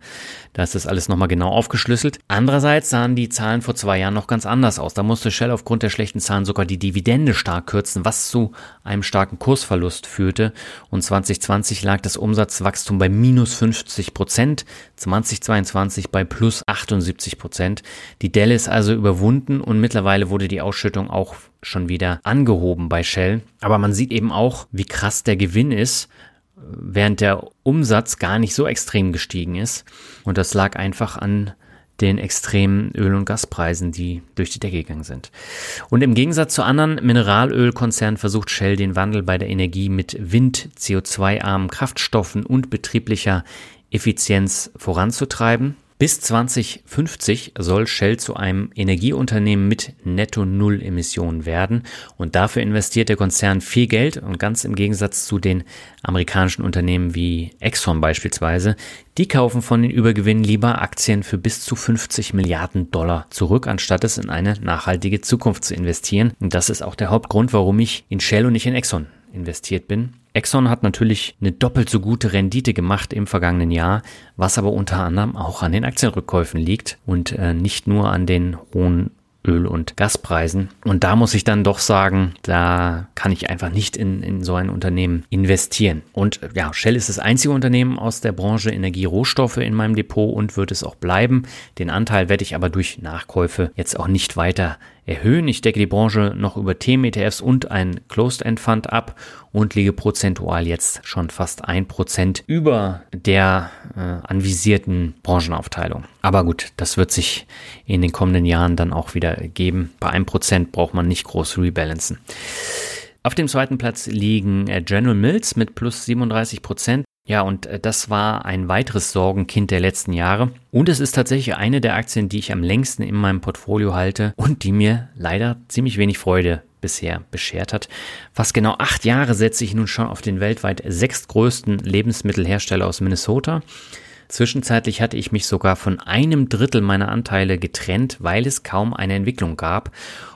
[0.53, 2.19] da ist das alles nochmal genau aufgeschlüsselt.
[2.27, 4.95] Andererseits sahen die Zahlen vor zwei Jahren noch ganz anders aus.
[4.95, 8.51] Da musste Shell aufgrund der schlechten Zahlen sogar die Dividende stark kürzen, was zu
[8.83, 10.51] einem starken Kursverlust führte.
[10.89, 17.83] Und 2020 lag das Umsatzwachstum bei minus 50 Prozent, 2022 bei plus 78 Prozent.
[18.23, 23.03] Die Delle ist also überwunden und mittlerweile wurde die Ausschüttung auch schon wieder angehoben bei
[23.03, 23.41] Shell.
[23.61, 26.09] Aber man sieht eben auch, wie krass der Gewinn ist,
[26.55, 29.85] während der Umsatz gar nicht so extrem gestiegen ist.
[30.23, 31.53] Und das lag einfach an
[32.01, 35.31] den extremen Öl- und Gaspreisen, die durch die Decke gegangen sind.
[35.89, 40.69] Und im Gegensatz zu anderen Mineralölkonzernen versucht Shell den Wandel bei der Energie mit Wind,
[40.77, 43.43] CO2-armen Kraftstoffen und betrieblicher
[43.91, 45.75] Effizienz voranzutreiben.
[46.03, 51.83] Bis 2050 soll Shell zu einem Energieunternehmen mit Netto-Null-Emissionen werden
[52.17, 55.63] und dafür investiert der Konzern viel Geld und ganz im Gegensatz zu den
[56.01, 58.75] amerikanischen Unternehmen wie Exxon beispielsweise,
[59.17, 64.03] die kaufen von den Übergewinnen lieber Aktien für bis zu 50 Milliarden Dollar zurück, anstatt
[64.03, 66.33] es in eine nachhaltige Zukunft zu investieren.
[66.41, 69.87] Und das ist auch der Hauptgrund, warum ich in Shell und nicht in Exxon investiert
[69.87, 70.15] bin.
[70.33, 74.01] Exxon hat natürlich eine doppelt so gute Rendite gemacht im vergangenen Jahr,
[74.35, 78.57] was aber unter anderem auch an den Aktienrückkäufen liegt und äh, nicht nur an den
[78.73, 79.11] hohen
[79.45, 80.69] Öl- und Gaspreisen.
[80.85, 84.55] Und da muss ich dann doch sagen, da kann ich einfach nicht in, in so
[84.55, 86.01] ein Unternehmen investieren.
[86.13, 90.33] Und äh, ja, Shell ist das einzige Unternehmen aus der Branche Energie-Rohstoffe in meinem Depot
[90.33, 91.43] und wird es auch bleiben.
[91.77, 95.47] Den Anteil werde ich aber durch Nachkäufe jetzt auch nicht weiter erhöhen.
[95.47, 99.19] Ich decke die Branche noch über Themen-ETFs und ein Closed-End-Fund ab
[99.51, 106.05] und liege prozentual jetzt schon fast ein Prozent über der äh, anvisierten Branchenaufteilung.
[106.21, 107.45] Aber gut, das wird sich
[107.85, 109.91] in den kommenden Jahren dann auch wieder geben.
[109.99, 112.19] Bei einem Prozent braucht man nicht groß rebalancen.
[113.23, 117.05] Auf dem zweiten Platz liegen äh, General Mills mit plus 37 Prozent.
[117.25, 120.51] Ja, und äh, das war ein weiteres Sorgenkind der letzten Jahre.
[120.71, 124.33] Und es ist tatsächlich eine der Aktien, die ich am längsten in meinem Portfolio halte
[124.35, 127.87] und die mir leider ziemlich wenig Freude bisher beschert hat.
[128.33, 133.61] Fast genau acht Jahre setze ich nun schon auf den weltweit sechstgrößten Lebensmittelhersteller aus Minnesota.
[134.27, 139.13] Zwischenzeitlich hatte ich mich sogar von einem Drittel meiner Anteile getrennt, weil es kaum eine
[139.13, 139.91] Entwicklung gab.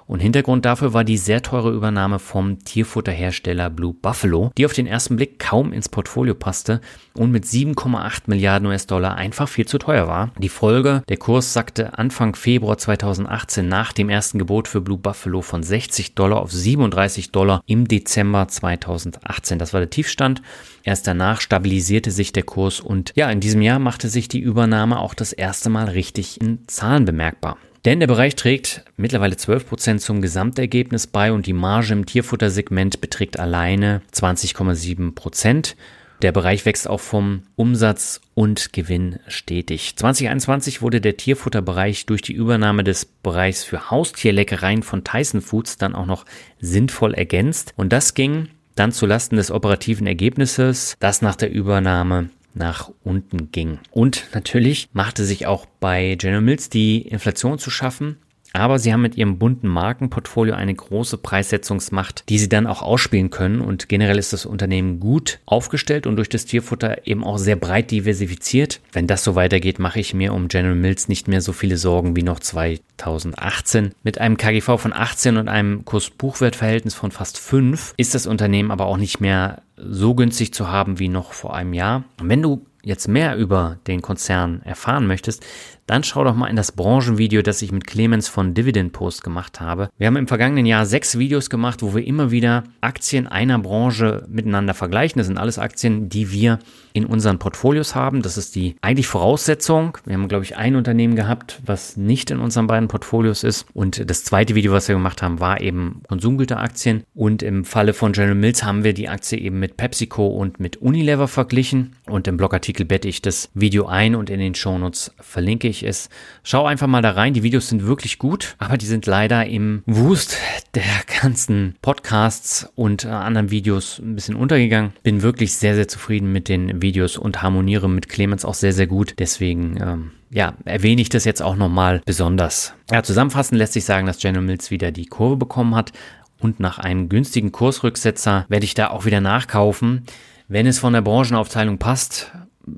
[0.08, 4.88] Und Hintergrund dafür war die sehr teure Übernahme vom Tierfutterhersteller Blue Buffalo, die auf den
[4.88, 6.80] ersten Blick kaum ins Portfolio passte
[7.14, 10.32] und mit 7,8 Milliarden US-Dollar einfach viel zu teuer war.
[10.40, 15.42] Die Folge, der Kurs sackte Anfang Februar 2018 nach dem ersten Gebot für Blue Buffalo
[15.42, 19.60] von 60 Dollar auf 37 Dollar im Dezember 2018.
[19.60, 20.42] Das war der Tiefstand.
[20.84, 25.00] Erst danach stabilisierte sich der Kurs und ja, in diesem Jahr machte sich die Übernahme
[25.00, 27.58] auch das erste Mal richtig in Zahlen bemerkbar.
[27.88, 33.40] Denn der Bereich trägt mittlerweile 12% zum Gesamtergebnis bei und die Marge im Tierfuttersegment beträgt
[33.40, 35.76] alleine 20,7%.
[36.22, 39.96] Der Bereich wächst auch vom Umsatz und Gewinn stetig.
[39.96, 45.96] 2021 wurde der Tierfutterbereich durch die Übernahme des Bereichs für Haustierleckereien von Tyson Foods dann
[45.96, 46.26] auch noch
[46.60, 47.74] sinnvoll ergänzt.
[47.78, 53.80] Und das ging dann zulasten des operativen Ergebnisses, das nach der Übernahme nach unten ging.
[53.92, 58.18] Und natürlich machte sich auch bei General Mills die Inflation zu schaffen.
[58.58, 63.30] Aber sie haben mit ihrem bunten Markenportfolio eine große Preissetzungsmacht, die sie dann auch ausspielen
[63.30, 63.62] können.
[63.62, 67.92] Und generell ist das Unternehmen gut aufgestellt und durch das Tierfutter eben auch sehr breit
[67.92, 68.82] diversifiziert.
[68.92, 72.16] Wenn das so weitergeht, mache ich mir um General Mills nicht mehr so viele Sorgen
[72.16, 73.92] wie noch 2018.
[74.04, 78.88] Mit einem KGV von 18 und einem Kurs-Buchwert-Verhältnis von fast 5 ist das Unternehmen aber
[78.88, 82.04] auch nicht mehr so günstig zu haben wie noch vor einem Jahr.
[82.20, 85.46] Und wenn du jetzt mehr über den Konzern erfahren möchtest,
[85.88, 89.60] dann schau doch mal in das Branchenvideo, das ich mit Clemens von Dividend Post gemacht
[89.62, 89.90] habe.
[89.98, 94.26] Wir haben im vergangenen Jahr sechs Videos gemacht, wo wir immer wieder Aktien einer Branche
[94.30, 95.18] miteinander vergleichen.
[95.18, 96.60] Das sind alles Aktien, die wir
[96.94, 98.22] in unseren Portfolios haben.
[98.22, 99.98] Das ist die eigentlich Voraussetzung.
[100.06, 103.66] Wir haben, glaube ich, ein Unternehmen gehabt, was nicht in unseren beiden Portfolios ist.
[103.74, 107.04] Und das zweite Video, was wir gemacht haben, war eben Konsumgüteraktien.
[107.16, 110.78] Und im Falle von General Mills haben wir die Aktie eben mit PepsiCo und mit
[110.78, 111.96] Unilever verglichen.
[112.08, 115.84] Und im Blogartikel bette ich das Video ein und in den Shownotes verlinke ich möglich
[115.84, 116.10] ist.
[116.44, 117.34] Schau einfach mal da rein.
[117.34, 120.38] Die Videos sind wirklich gut, aber die sind leider im Wust
[120.74, 120.84] der
[121.22, 124.94] ganzen Podcasts und äh, anderen Videos ein bisschen untergegangen.
[125.04, 128.88] Bin wirklich sehr, sehr zufrieden mit den Videos und harmoniere mit Clemens auch sehr, sehr
[128.88, 129.16] gut.
[129.20, 132.74] Deswegen, ähm, ja, erwähne ich das jetzt auch nochmal besonders.
[132.92, 135.92] Ja, zusammenfassend lässt sich sagen, dass General Mills wieder die Kurve bekommen hat
[136.40, 140.06] und nach einem günstigen Kursrücksetzer werde ich da auch wieder nachkaufen.
[140.50, 142.32] Wenn es von der Branchenaufteilung passt,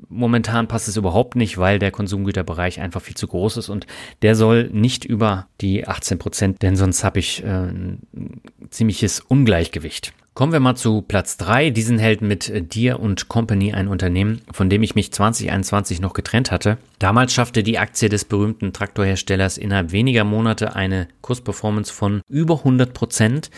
[0.08, 3.86] momentan passt es überhaupt nicht, weil der Konsumgüterbereich einfach viel zu groß ist und
[4.22, 8.00] der soll nicht über die 18 Prozent, denn sonst habe ich äh, ein
[8.70, 10.12] ziemliches Ungleichgewicht.
[10.32, 11.70] Kommen wir mal zu Platz 3.
[11.70, 16.52] Diesen hält mit Deer und Company ein Unternehmen, von dem ich mich 2021 noch getrennt
[16.52, 16.78] hatte.
[17.00, 22.94] Damals schaffte die Aktie des berühmten Traktorherstellers innerhalb weniger Monate eine Kursperformance von über 100
[22.94, 23.50] Prozent.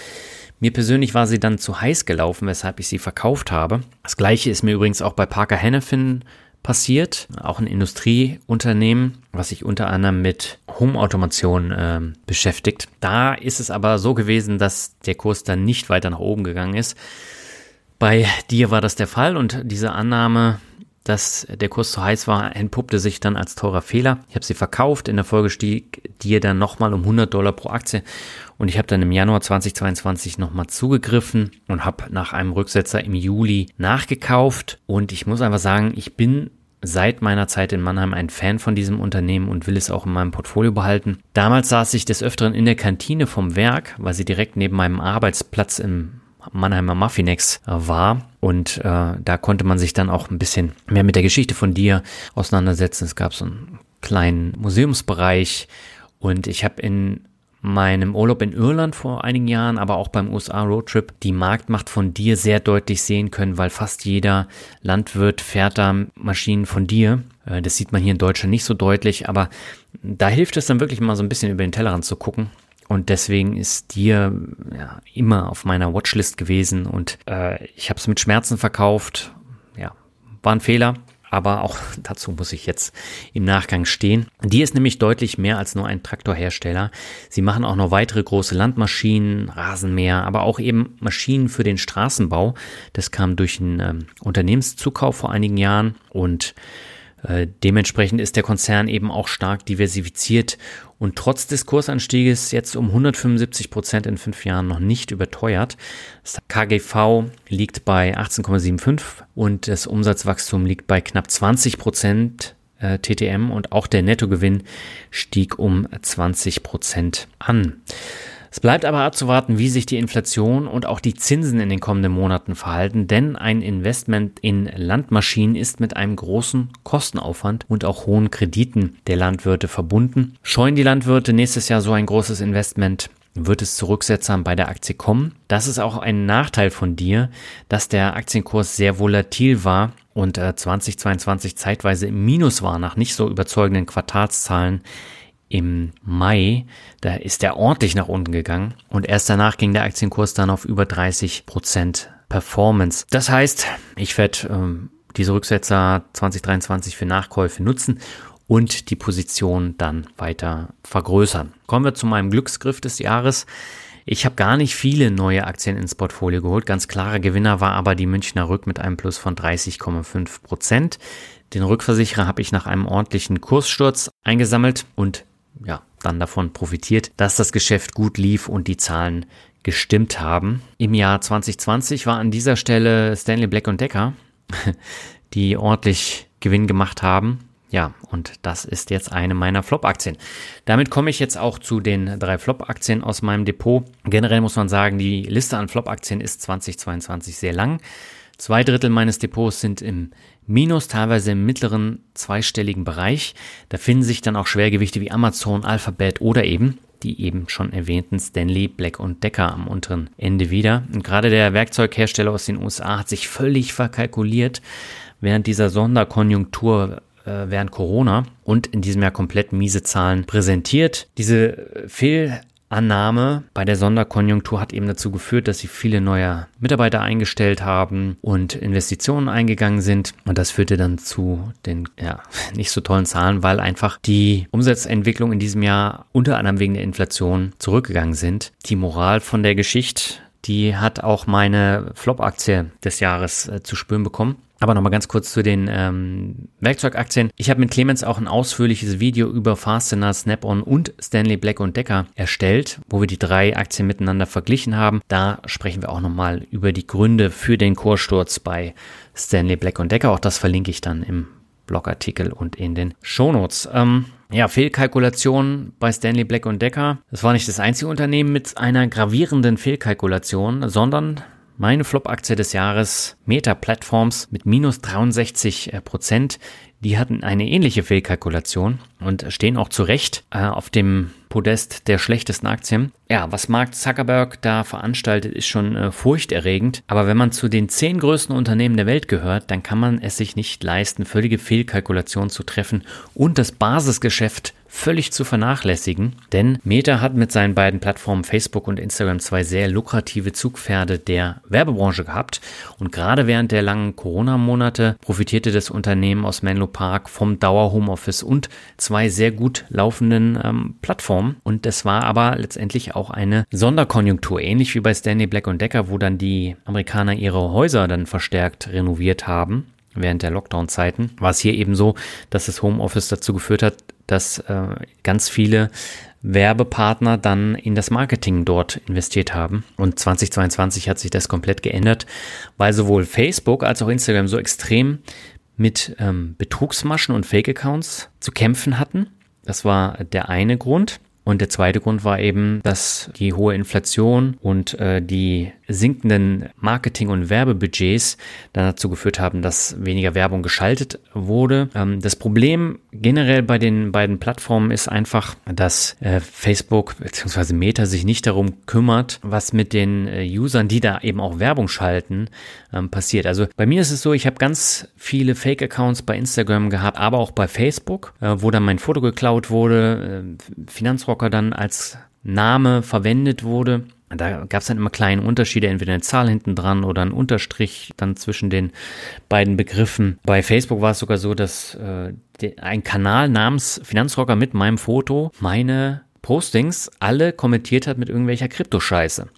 [0.62, 3.80] Mir persönlich war sie dann zu heiß gelaufen, weshalb ich sie verkauft habe.
[4.04, 6.24] Das gleiche ist mir übrigens auch bei Parker Hannifin
[6.62, 12.86] passiert, auch ein Industrieunternehmen, was sich unter anderem mit Home-Automation äh, beschäftigt.
[13.00, 16.74] Da ist es aber so gewesen, dass der Kurs dann nicht weiter nach oben gegangen
[16.74, 16.96] ist.
[17.98, 20.60] Bei dir war das der Fall und diese Annahme
[21.04, 24.20] dass der Kurs zu heiß war, entpuppte sich dann als teurer Fehler.
[24.28, 27.70] Ich habe sie verkauft, in der Folge stieg die dann nochmal um 100 Dollar pro
[27.70, 28.02] Aktie
[28.58, 33.14] und ich habe dann im Januar 2022 nochmal zugegriffen und habe nach einem Rücksetzer im
[33.14, 36.50] Juli nachgekauft und ich muss einfach sagen, ich bin
[36.82, 40.12] seit meiner Zeit in Mannheim ein Fan von diesem Unternehmen und will es auch in
[40.12, 41.18] meinem Portfolio behalten.
[41.32, 45.00] Damals saß ich des Öfteren in der Kantine vom Werk, weil sie direkt neben meinem
[45.00, 48.28] Arbeitsplatz im Mannheimer Muffinex äh, war.
[48.40, 51.74] Und äh, da konnte man sich dann auch ein bisschen mehr mit der Geschichte von
[51.74, 52.02] dir
[52.34, 53.04] auseinandersetzen.
[53.04, 55.68] Es gab so einen kleinen Museumsbereich
[56.18, 57.20] und ich habe in
[57.60, 62.12] meinem Urlaub in Irland vor einigen Jahren, aber auch beim USA Roadtrip die Marktmacht von
[62.12, 64.48] dir sehr deutlich sehen können, weil fast jeder
[64.82, 67.22] Landwirt fährt da Maschinen von dir.
[67.46, 69.48] Äh, das sieht man hier in Deutschland nicht so deutlich, aber
[70.02, 72.50] da hilft es dann wirklich mal so ein bisschen über den Tellerrand zu gucken
[72.92, 74.38] und deswegen ist dir
[74.76, 79.32] ja, immer auf meiner Watchlist gewesen und äh, ich habe es mit Schmerzen verkauft.
[79.78, 79.92] Ja,
[80.42, 80.94] war ein Fehler,
[81.30, 82.94] aber auch dazu muss ich jetzt
[83.32, 84.26] im Nachgang stehen.
[84.44, 86.90] Die ist nämlich deutlich mehr als nur ein Traktorhersteller.
[87.30, 92.54] Sie machen auch noch weitere große Landmaschinen, Rasenmäher, aber auch eben Maschinen für den Straßenbau.
[92.92, 96.54] Das kam durch einen ähm, Unternehmenszukauf vor einigen Jahren und
[97.62, 100.58] dementsprechend ist der Konzern eben auch stark diversifiziert
[100.98, 105.76] und trotz des Kursanstieges jetzt um 175 Prozent in fünf Jahren noch nicht überteuert.
[106.22, 109.02] Das KGV liegt bei 18,75
[109.34, 114.64] und das Umsatzwachstum liegt bei knapp 20 Prozent äh, TTM und auch der Nettogewinn
[115.10, 117.80] stieg um 20 Prozent an.
[118.52, 122.12] Es bleibt aber abzuwarten, wie sich die Inflation und auch die Zinsen in den kommenden
[122.12, 128.30] Monaten verhalten, denn ein Investment in Landmaschinen ist mit einem großen Kostenaufwand und auch hohen
[128.30, 130.34] Krediten der Landwirte verbunden.
[130.42, 133.08] Scheuen die Landwirte nächstes Jahr so ein großes Investment?
[133.34, 133.98] Wird es zu
[134.44, 135.34] bei der Aktie kommen?
[135.48, 137.30] Das ist auch ein Nachteil von dir,
[137.70, 143.14] dass der Aktienkurs sehr volatil war und 2022 äh, zeitweise im Minus war nach nicht
[143.14, 144.82] so überzeugenden Quartalszahlen
[145.52, 146.64] im Mai,
[147.02, 150.64] da ist er ordentlich nach unten gegangen und erst danach ging der Aktienkurs dann auf
[150.64, 153.04] über 30 Prozent Performance.
[153.10, 158.00] Das heißt, ich werde ähm, diese Rücksetzer 2023 für Nachkäufe nutzen
[158.48, 161.52] und die Position dann weiter vergrößern.
[161.66, 163.44] Kommen wir zu meinem Glücksgriff des Jahres.
[164.06, 166.64] Ich habe gar nicht viele neue Aktien ins Portfolio geholt.
[166.64, 170.98] Ganz klarer Gewinner war aber die Münchner Rück mit einem Plus von 30,5 Prozent.
[171.52, 175.26] Den Rückversicherer habe ich nach einem ordentlichen Kurssturz eingesammelt und
[175.64, 179.26] ja, dann davon profitiert, dass das Geschäft gut lief und die Zahlen
[179.62, 180.62] gestimmt haben.
[180.78, 184.14] Im Jahr 2020 war an dieser Stelle Stanley Black Decker,
[185.34, 187.40] die ordentlich Gewinn gemacht haben.
[187.70, 190.18] Ja, und das ist jetzt eine meiner Flop-Aktien.
[190.66, 193.84] Damit komme ich jetzt auch zu den drei Flop-Aktien aus meinem Depot.
[194.04, 197.80] Generell muss man sagen, die Liste an Flop-Aktien ist 2022 sehr lang.
[198.36, 200.10] Zwei Drittel meines Depots sind im
[200.46, 203.34] Minus, teilweise im mittleren zweistelligen Bereich.
[203.68, 208.18] Da finden sich dann auch Schwergewichte wie Amazon, Alphabet oder eben die eben schon erwähnten
[208.18, 210.84] Stanley, Black und Decker am unteren Ende wieder.
[210.92, 214.62] Und gerade der Werkzeughersteller aus den USA hat sich völlig verkalkuliert
[215.20, 221.08] während dieser Sonderkonjunktur äh, während Corona und in diesem Jahr komplett miese Zahlen präsentiert.
[221.18, 222.40] Diese Fehl
[222.72, 228.16] Annahme bei der Sonderkonjunktur hat eben dazu geführt, dass sie viele neue Mitarbeiter eingestellt haben
[228.20, 230.14] und Investitionen eingegangen sind.
[230.24, 232.22] Und das führte dann zu den ja,
[232.54, 236.82] nicht so tollen Zahlen, weil einfach die Umsatzentwicklung in diesem Jahr unter anderem wegen der
[236.82, 238.52] Inflation zurückgegangen sind.
[238.66, 244.02] Die Moral von der Geschichte, die hat auch meine Flop-Aktie des Jahres äh, zu spüren
[244.02, 244.36] bekommen.
[244.62, 247.30] Aber nochmal ganz kurz zu den ähm, Werkzeugaktien.
[247.34, 252.06] Ich habe mit Clemens auch ein ausführliches Video über Fastener, Snap-on und Stanley Black Decker
[252.14, 255.00] erstellt, wo wir die drei Aktien miteinander verglichen haben.
[255.08, 258.72] Da sprechen wir auch nochmal über die Gründe für den Kurssturz bei
[259.16, 260.12] Stanley Black Decker.
[260.12, 261.26] Auch das verlinke ich dann im
[261.66, 263.68] Blogartikel und in den Shownotes.
[263.72, 266.98] Ähm, ja, Fehlkalkulation bei Stanley Black Decker.
[267.10, 271.20] Das war nicht das einzige Unternehmen mit einer gravierenden Fehlkalkulation, sondern
[271.62, 276.40] meine Flop-Aktie des Jahres, Meta Platforms mit minus 63 äh, Prozent,
[276.80, 281.98] die hatten eine ähnliche Fehlkalkulation und stehen auch zu Recht äh, auf dem Podest der
[281.98, 282.90] schlechtesten Aktien.
[283.08, 286.82] Ja, was Mark Zuckerberg da veranstaltet, ist schon äh, furchterregend.
[286.88, 290.16] Aber wenn man zu den zehn größten Unternehmen der Welt gehört, dann kann man es
[290.16, 292.82] sich nicht leisten, völlige Fehlkalkulationen zu treffen
[293.14, 298.80] und das Basisgeschäft völlig zu vernachlässigen, denn Meta hat mit seinen beiden Plattformen Facebook und
[298.80, 302.40] Instagram zwei sehr lukrative Zugpferde der Werbebranche gehabt.
[302.78, 308.48] Und gerade während der langen Corona-Monate profitierte das Unternehmen aus Menlo Park vom Dauer-Homeoffice und
[308.78, 311.36] zwei sehr gut laufenden ähm, Plattformen.
[311.44, 315.98] Und es war aber letztendlich auch eine Sonderkonjunktur, ähnlich wie bei Stanley Black Decker, wo
[315.98, 321.54] dann die Amerikaner ihre Häuser dann verstärkt renoviert haben während der Lockdown-Zeiten, war es hier
[321.54, 321.94] eben so,
[322.30, 323.74] dass das Homeoffice dazu geführt hat,
[324.12, 324.66] dass äh,
[325.02, 325.70] ganz viele
[326.22, 329.64] Werbepartner dann in das Marketing dort investiert haben.
[329.76, 332.06] Und 2022 hat sich das komplett geändert,
[332.56, 334.98] weil sowohl Facebook als auch Instagram so extrem
[335.56, 339.08] mit ähm, Betrugsmaschen und Fake-Accounts zu kämpfen hatten.
[339.44, 341.00] Das war der eine Grund.
[341.24, 347.08] Und der zweite Grund war eben, dass die hohe Inflation und äh, die sinkenden Marketing-
[347.08, 348.18] und Werbebudgets
[348.52, 351.68] dann dazu geführt haben, dass weniger Werbung geschaltet wurde.
[351.74, 357.54] Ähm, das Problem generell bei den beiden Plattformen ist einfach, dass äh, Facebook bzw.
[357.54, 361.68] Meta sich nicht darum kümmert, was mit den äh, Usern, die da eben auch Werbung
[361.68, 362.28] schalten,
[362.72, 363.26] ähm, passiert.
[363.26, 367.18] Also bei mir ist es so, ich habe ganz viele Fake-Accounts bei Instagram gehabt, aber
[367.18, 371.98] auch bei Facebook, äh, wo dann mein Foto geklaut wurde, äh, Finanzrock Rocker dann als
[372.22, 373.84] Name verwendet wurde.
[374.16, 377.92] Da gab es dann immer kleine Unterschiede, entweder eine Zahl hinten dran oder ein Unterstrich
[377.96, 378.72] dann zwischen den
[379.28, 380.18] beiden Begriffen.
[380.24, 382.12] Bei Facebook war es sogar so, dass äh,
[382.60, 389.28] ein Kanal namens Finanzrocker mit meinem Foto meine Postings alle kommentiert hat mit irgendwelcher Kryptoscheiße.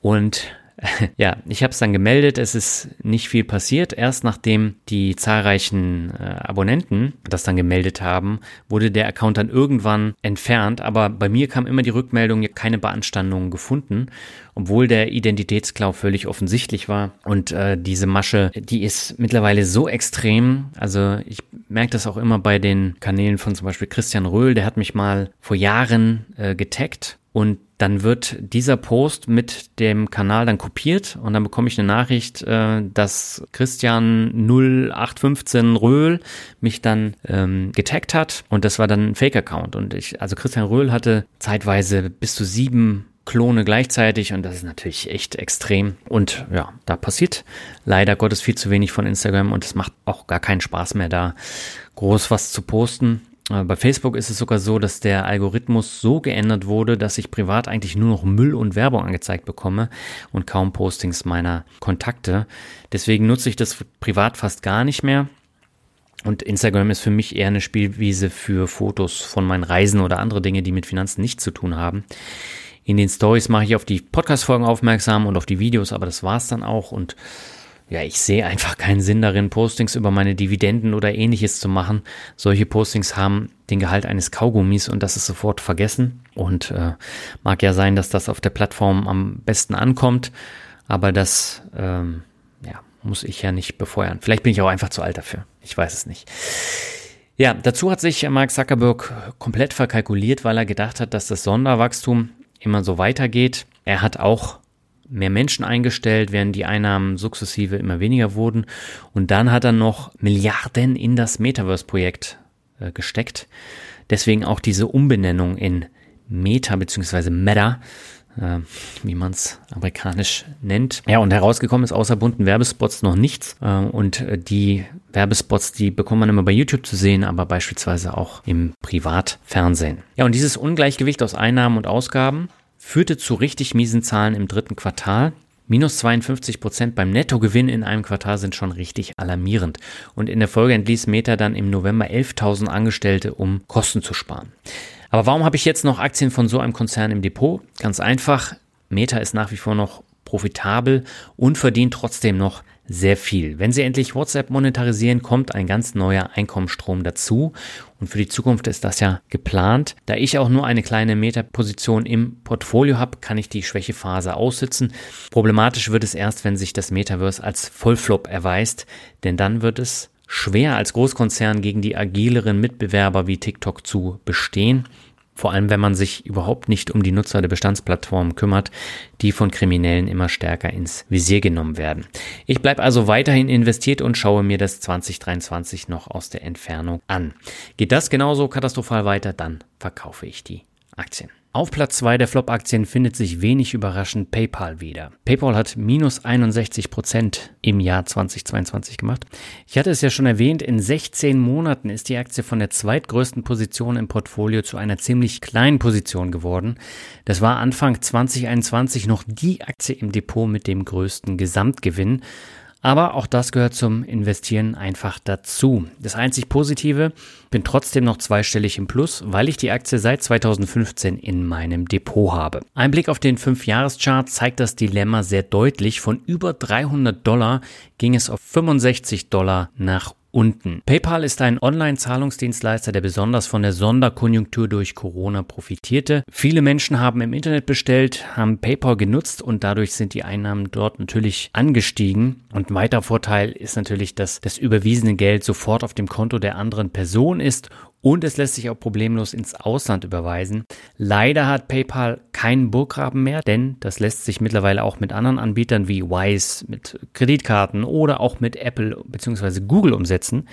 [0.00, 0.52] Und
[1.16, 2.38] ja, ich habe es dann gemeldet.
[2.38, 3.92] Es ist nicht viel passiert.
[3.92, 10.14] Erst nachdem die zahlreichen äh, Abonnenten das dann gemeldet haben, wurde der Account dann irgendwann
[10.22, 10.80] entfernt.
[10.80, 14.06] Aber bei mir kam immer die Rückmeldung, keine Beanstandungen gefunden,
[14.54, 17.12] obwohl der Identitätsklau völlig offensichtlich war.
[17.24, 20.66] Und äh, diese Masche, die ist mittlerweile so extrem.
[20.76, 24.54] Also ich merke das auch immer bei den Kanälen von zum Beispiel Christian Röhl.
[24.54, 30.08] Der hat mich mal vor Jahren äh, getaggt und dann wird dieser Post mit dem
[30.08, 36.20] Kanal dann kopiert und dann bekomme ich eine Nachricht, äh, dass Christian 0815 Röhl
[36.62, 40.64] mich dann ähm, getaggt hat und das war dann ein Fake-Account und ich, also Christian
[40.64, 45.96] Röhl hatte zeitweise bis zu sieben Klone gleichzeitig und das ist natürlich echt extrem.
[46.08, 47.44] Und ja, da passiert
[47.84, 51.10] leider Gottes viel zu wenig von Instagram und es macht auch gar keinen Spaß mehr
[51.10, 51.34] da
[51.96, 53.20] groß was zu posten.
[53.50, 57.30] Äh, bei Facebook ist es sogar so, dass der Algorithmus so geändert wurde, dass ich
[57.30, 59.90] privat eigentlich nur noch Müll und Werbung angezeigt bekomme
[60.32, 62.46] und kaum Postings meiner Kontakte.
[62.92, 65.28] Deswegen nutze ich das privat fast gar nicht mehr.
[66.24, 70.40] Und Instagram ist für mich eher eine Spielwiese für Fotos von meinen Reisen oder andere
[70.40, 72.04] Dinge, die mit Finanzen nichts zu tun haben.
[72.84, 76.22] In den Stories mache ich auf die Podcast-Folgen aufmerksam und auf die Videos, aber das
[76.22, 76.92] war's dann auch.
[76.92, 77.14] Und
[77.90, 82.02] ja, ich sehe einfach keinen Sinn darin, Postings über meine Dividenden oder ähnliches zu machen.
[82.34, 86.20] Solche Postings haben den Gehalt eines Kaugummis und das ist sofort vergessen.
[86.34, 86.94] Und äh,
[87.42, 90.32] mag ja sein, dass das auf der Plattform am besten ankommt,
[90.88, 92.22] aber das ähm,
[92.64, 94.18] ja, muss ich ja nicht befeuern.
[94.22, 95.44] Vielleicht bin ich auch einfach zu alt dafür.
[95.60, 96.30] Ich weiß es nicht.
[97.36, 102.30] Ja, dazu hat sich Mark Zuckerberg komplett verkalkuliert, weil er gedacht hat, dass das Sonderwachstum
[102.60, 103.66] immer so weitergeht.
[103.84, 104.60] Er hat auch
[105.08, 108.66] mehr Menschen eingestellt, während die Einnahmen sukzessive immer weniger wurden.
[109.12, 112.38] Und dann hat er noch Milliarden in das Metaverse-Projekt
[112.80, 113.48] äh, gesteckt.
[114.10, 115.86] Deswegen auch diese Umbenennung in
[116.28, 117.30] Meta bzw.
[117.30, 117.80] Meta,
[118.40, 118.58] äh,
[119.02, 121.02] wie man es amerikanisch nennt.
[121.06, 123.56] Ja, und herausgekommen ist außer bunten Werbespots noch nichts.
[123.60, 128.42] Äh, und die Werbespots, die bekommt man immer bei YouTube zu sehen, aber beispielsweise auch
[128.46, 129.98] im Privatfernsehen.
[130.16, 132.48] Ja, und dieses Ungleichgewicht aus Einnahmen und Ausgaben
[132.84, 135.32] führte zu richtig miesen Zahlen im dritten Quartal.
[135.66, 139.78] Minus 52 Prozent beim Nettogewinn in einem Quartal sind schon richtig alarmierend.
[140.14, 144.52] Und in der Folge entließ Meta dann im November 11.000 Angestellte, um Kosten zu sparen.
[145.08, 147.62] Aber warum habe ich jetzt noch Aktien von so einem Konzern im Depot?
[147.78, 148.54] Ganz einfach.
[148.90, 151.04] Meta ist nach wie vor noch profitabel
[151.36, 153.58] und verdient trotzdem noch sehr viel.
[153.58, 157.52] Wenn Sie endlich WhatsApp monetarisieren, kommt ein ganz neuer Einkommensstrom dazu.
[158.00, 159.96] Und für die Zukunft ist das ja geplant.
[160.06, 164.92] Da ich auch nur eine kleine Meta-Position im Portfolio habe, kann ich die Schwächephase aussitzen.
[165.30, 168.86] Problematisch wird es erst, wenn sich das Metaverse als Vollflop erweist,
[169.22, 174.88] denn dann wird es schwer als Großkonzern gegen die agileren Mitbewerber wie TikTok zu bestehen.
[175.34, 178.70] Vor allem, wenn man sich überhaupt nicht um die Nutzer der Bestandsplattformen kümmert,
[179.20, 182.06] die von Kriminellen immer stärker ins Visier genommen werden.
[182.46, 187.34] Ich bleibe also weiterhin investiert und schaue mir das 2023 noch aus der Entfernung an.
[187.76, 190.62] Geht das genauso katastrophal weiter, dann verkaufe ich die
[190.96, 191.30] Aktien.
[191.54, 195.12] Auf Platz 2 der Flop-Aktien findet sich wenig überraschend PayPal wieder.
[195.24, 199.24] PayPal hat minus 61 Prozent im Jahr 2022 gemacht.
[199.68, 203.44] Ich hatte es ja schon erwähnt, in 16 Monaten ist die Aktie von der zweitgrößten
[203.44, 206.74] Position im Portfolio zu einer ziemlich kleinen Position geworden.
[207.24, 212.22] Das war Anfang 2021 noch die Aktie im Depot mit dem größten Gesamtgewinn.
[212.84, 215.86] Aber auch das gehört zum Investieren einfach dazu.
[215.98, 217.14] Das einzig Positive,
[217.50, 222.32] bin trotzdem noch zweistellig im Plus, weil ich die Aktie seit 2015 in meinem Depot
[222.32, 222.60] habe.
[222.74, 226.02] Ein Blick auf den 5-Jahres-Chart zeigt das Dilemma sehr deutlich.
[226.02, 227.62] Von über 300 Dollar
[227.96, 230.82] ging es auf 65 Dollar nach unten.
[230.84, 236.24] PayPal ist ein Online-Zahlungsdienstleister, der besonders von der Sonderkonjunktur durch Corona profitierte.
[236.30, 240.98] Viele Menschen haben im Internet bestellt, haben PayPal genutzt und dadurch sind die Einnahmen dort
[240.98, 242.44] natürlich angestiegen.
[242.52, 246.56] Und ein weiterer Vorteil ist natürlich, dass das überwiesene Geld sofort auf dem Konto der
[246.56, 247.70] anderen Person ist
[248.04, 250.64] und es lässt sich auch problemlos ins Ausland überweisen.
[250.98, 255.88] Leider hat PayPal keinen Burggraben mehr, denn das lässt sich mittlerweile auch mit anderen Anbietern
[255.88, 259.60] wie Wise, mit Kreditkarten oder auch mit Apple bzw.
[259.60, 260.46] Google umsetzen.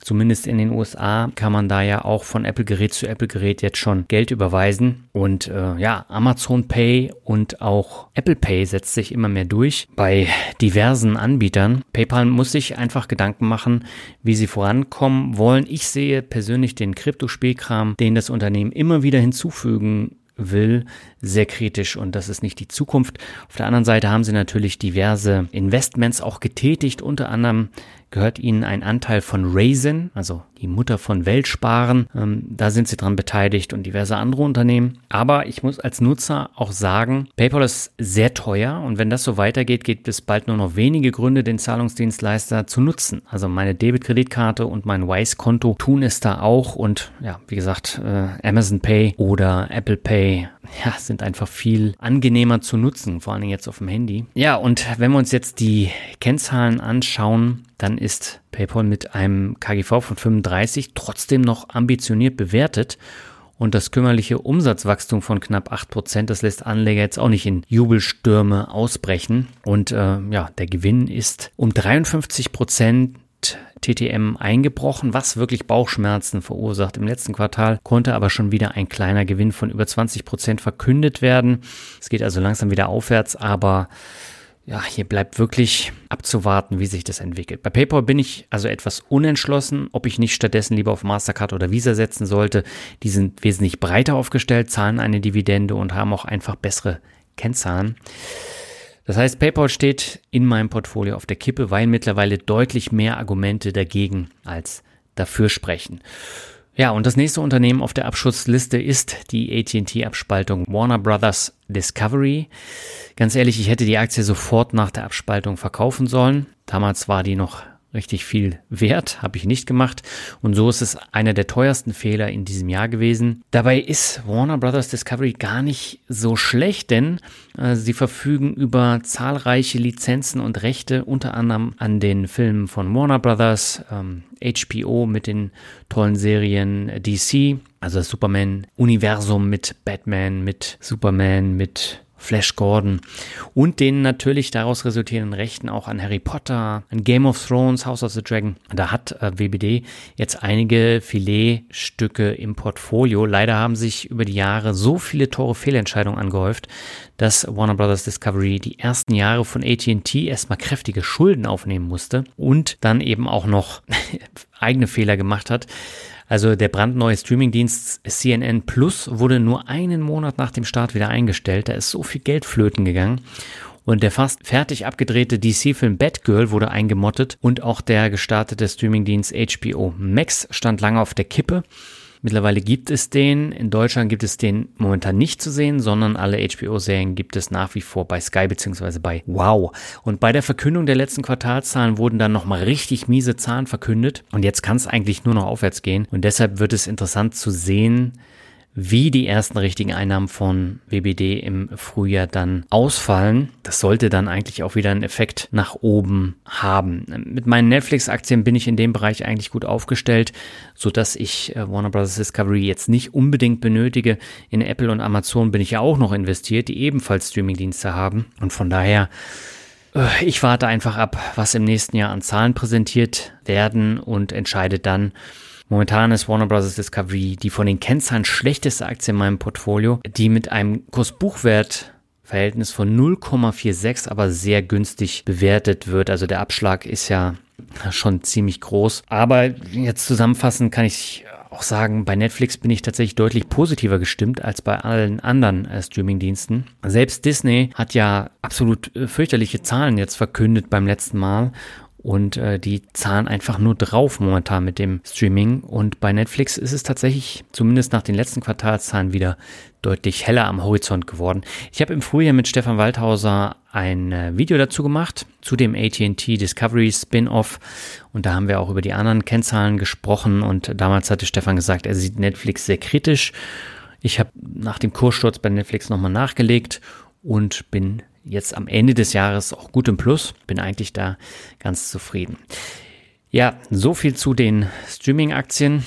[0.00, 4.06] Zumindest in den USA kann man da ja auch von Apple-Gerät zu Apple-Gerät jetzt schon
[4.08, 5.08] Geld überweisen.
[5.12, 10.28] Und äh, ja, Amazon Pay und auch Apple Pay setzt sich immer mehr durch bei
[10.60, 11.84] diversen Anbietern.
[11.92, 13.84] PayPal muss sich einfach Gedanken machen,
[14.22, 15.66] wie sie vorankommen wollen.
[15.68, 20.84] Ich sehe persönlich den Kryptospielkram, den das Unternehmen immer wieder hinzufügen will,
[21.20, 23.18] sehr kritisch und das ist nicht die Zukunft.
[23.48, 27.68] Auf der anderen Seite haben sie natürlich diverse Investments auch getätigt, unter anderem
[28.14, 32.06] gehört ihnen ein Anteil von Raisin, also die Mutter von Weltsparen.
[32.14, 35.00] Ähm, da sind sie dran beteiligt und diverse andere Unternehmen.
[35.08, 39.36] Aber ich muss als Nutzer auch sagen, PayPal ist sehr teuer und wenn das so
[39.36, 43.22] weitergeht, gibt es bald nur noch wenige Gründe, den Zahlungsdienstleister zu nutzen.
[43.28, 48.46] Also meine Debit-Kreditkarte und mein Wise-Konto tun es da auch und ja, wie gesagt, äh,
[48.46, 50.48] Amazon Pay oder Apple Pay
[50.84, 54.26] ja, sind einfach viel angenehmer zu nutzen, vor allem jetzt auf dem Handy.
[54.34, 60.00] Ja, und wenn wir uns jetzt die Kennzahlen anschauen, dann ist PayPal mit einem KGV
[60.00, 62.98] von 35 trotzdem noch ambitioniert bewertet.
[63.56, 68.70] Und das kümmerliche Umsatzwachstum von knapp 8%, das lässt Anleger jetzt auch nicht in Jubelstürme
[68.70, 69.46] ausbrechen.
[69.64, 72.50] Und äh, ja, der Gewinn ist um 53
[73.80, 76.96] TTM eingebrochen, was wirklich Bauchschmerzen verursacht.
[76.96, 81.60] Im letzten Quartal konnte aber schon wieder ein kleiner Gewinn von über 20% verkündet werden.
[82.00, 83.88] Es geht also langsam wieder aufwärts, aber
[84.66, 87.62] ja, hier bleibt wirklich abzuwarten, wie sich das entwickelt.
[87.62, 91.70] Bei PayPal bin ich also etwas unentschlossen, ob ich nicht stattdessen lieber auf Mastercard oder
[91.70, 92.64] Visa setzen sollte.
[93.02, 97.00] Die sind wesentlich breiter aufgestellt, zahlen eine Dividende und haben auch einfach bessere
[97.36, 97.96] Kennzahlen.
[99.06, 103.72] Das heißt, PayPal steht in meinem Portfolio auf der Kippe, weil mittlerweile deutlich mehr Argumente
[103.72, 104.82] dagegen als
[105.14, 106.00] dafür sprechen.
[106.76, 112.48] Ja, und das nächste Unternehmen auf der Abschutzliste ist die AT&T-Abspaltung Warner Brothers Discovery.
[113.14, 116.46] Ganz ehrlich, ich hätte die Aktie sofort nach der Abspaltung verkaufen sollen.
[116.66, 117.62] Damals war die noch
[117.94, 120.02] richtig viel wert, habe ich nicht gemacht.
[120.42, 123.42] Und so ist es einer der teuersten Fehler in diesem Jahr gewesen.
[123.50, 127.20] Dabei ist Warner Brothers Discovery gar nicht so schlecht, denn
[127.56, 133.18] äh, sie verfügen über zahlreiche Lizenzen und Rechte, unter anderem an den Filmen von Warner
[133.18, 135.52] Brothers, ähm, HBO mit den
[135.88, 143.02] tollen Serien DC, also das Superman-Universum mit Batman, mit Superman, mit Flash Gordon
[143.52, 148.02] und den natürlich daraus resultierenden Rechten auch an Harry Potter, an Game of Thrones, House
[148.02, 148.56] of the Dragon.
[148.74, 149.82] Da hat äh, WBD
[150.16, 153.26] jetzt einige Filetstücke im Portfolio.
[153.26, 156.66] Leider haben sich über die Jahre so viele teure Fehlentscheidungen angehäuft,
[157.18, 162.78] dass Warner Brothers Discovery die ersten Jahre von AT&T erstmal kräftige Schulden aufnehmen musste und
[162.80, 163.82] dann eben auch noch
[164.58, 165.66] eigene Fehler gemacht hat.
[166.26, 171.68] Also der brandneue Streamingdienst CNN Plus wurde nur einen Monat nach dem Start wieder eingestellt.
[171.68, 173.20] Da ist so viel Geld flöten gegangen.
[173.84, 179.92] Und der fast fertig abgedrehte DC-Film Batgirl wurde eingemottet und auch der gestartete Streamingdienst HBO
[179.98, 181.62] Max stand lange auf der Kippe.
[182.24, 183.52] Mittlerweile gibt es den.
[183.52, 187.74] In Deutschland gibt es den momentan nicht zu sehen, sondern alle HBO-Serien gibt es nach
[187.74, 188.98] wie vor bei Sky bzw.
[188.98, 189.76] bei Wow.
[190.04, 194.24] Und bei der Verkündung der letzten Quartalszahlen wurden dann nochmal richtig miese Zahlen verkündet.
[194.32, 196.08] Und jetzt kann es eigentlich nur noch aufwärts gehen.
[196.10, 198.14] Und deshalb wird es interessant zu sehen,
[198.76, 203.50] wie die ersten richtigen Einnahmen von WBD im Frühjahr dann ausfallen.
[203.62, 207.04] Das sollte dann eigentlich auch wieder einen Effekt nach oben haben.
[207.24, 210.32] Mit meinen Netflix-Aktien bin ich in dem Bereich eigentlich gut aufgestellt,
[210.74, 212.16] so dass ich äh, Warner Bros.
[212.16, 214.18] Discovery jetzt nicht unbedingt benötige.
[214.50, 218.26] In Apple und Amazon bin ich ja auch noch investiert, die ebenfalls Streamingdienste haben.
[218.40, 219.08] Und von daher
[219.94, 224.78] äh, ich warte einfach ab, was im nächsten Jahr an Zahlen präsentiert werden und entscheide
[224.78, 225.12] dann,
[225.68, 226.74] Momentan ist Warner Bros.
[226.74, 232.70] Discovery die von den Kennzahlen schlechteste Aktie in meinem Portfolio, die mit einem Kurs-Buchwert Verhältnis
[232.70, 236.08] von 0,46 aber sehr günstig bewertet wird.
[236.08, 237.34] Also der Abschlag ist ja
[237.90, 239.02] schon ziemlich groß.
[239.08, 244.44] Aber jetzt zusammenfassend kann ich auch sagen, bei Netflix bin ich tatsächlich deutlich positiver gestimmt
[244.44, 246.64] als bei allen anderen äh, Streamingdiensten.
[246.84, 251.52] Selbst Disney hat ja absolut äh, fürchterliche Zahlen jetzt verkündet beim letzten Mal
[252.04, 255.62] und äh, die zahlen einfach nur drauf momentan mit dem Streaming.
[255.62, 259.38] Und bei Netflix ist es tatsächlich, zumindest nach den letzten Quartalszahlen, wieder
[259.80, 261.40] deutlich heller am Horizont geworden.
[261.72, 266.26] Ich habe im Frühjahr mit Stefan Waldhauser ein äh, Video dazu gemacht, zu dem ATT
[266.26, 267.58] Discovery Spin-off.
[268.12, 270.42] Und da haben wir auch über die anderen Kennzahlen gesprochen.
[270.42, 273.32] Und damals hatte Stefan gesagt, er sieht Netflix sehr kritisch.
[274.02, 276.82] Ich habe nach dem Kurssturz bei Netflix nochmal nachgelegt
[277.22, 280.34] und bin jetzt am Ende des Jahres auch gut im Plus.
[280.46, 281.16] Bin eigentlich da
[281.58, 282.38] ganz zufrieden.
[283.30, 285.84] Ja, so viel zu den Streaming-Aktien.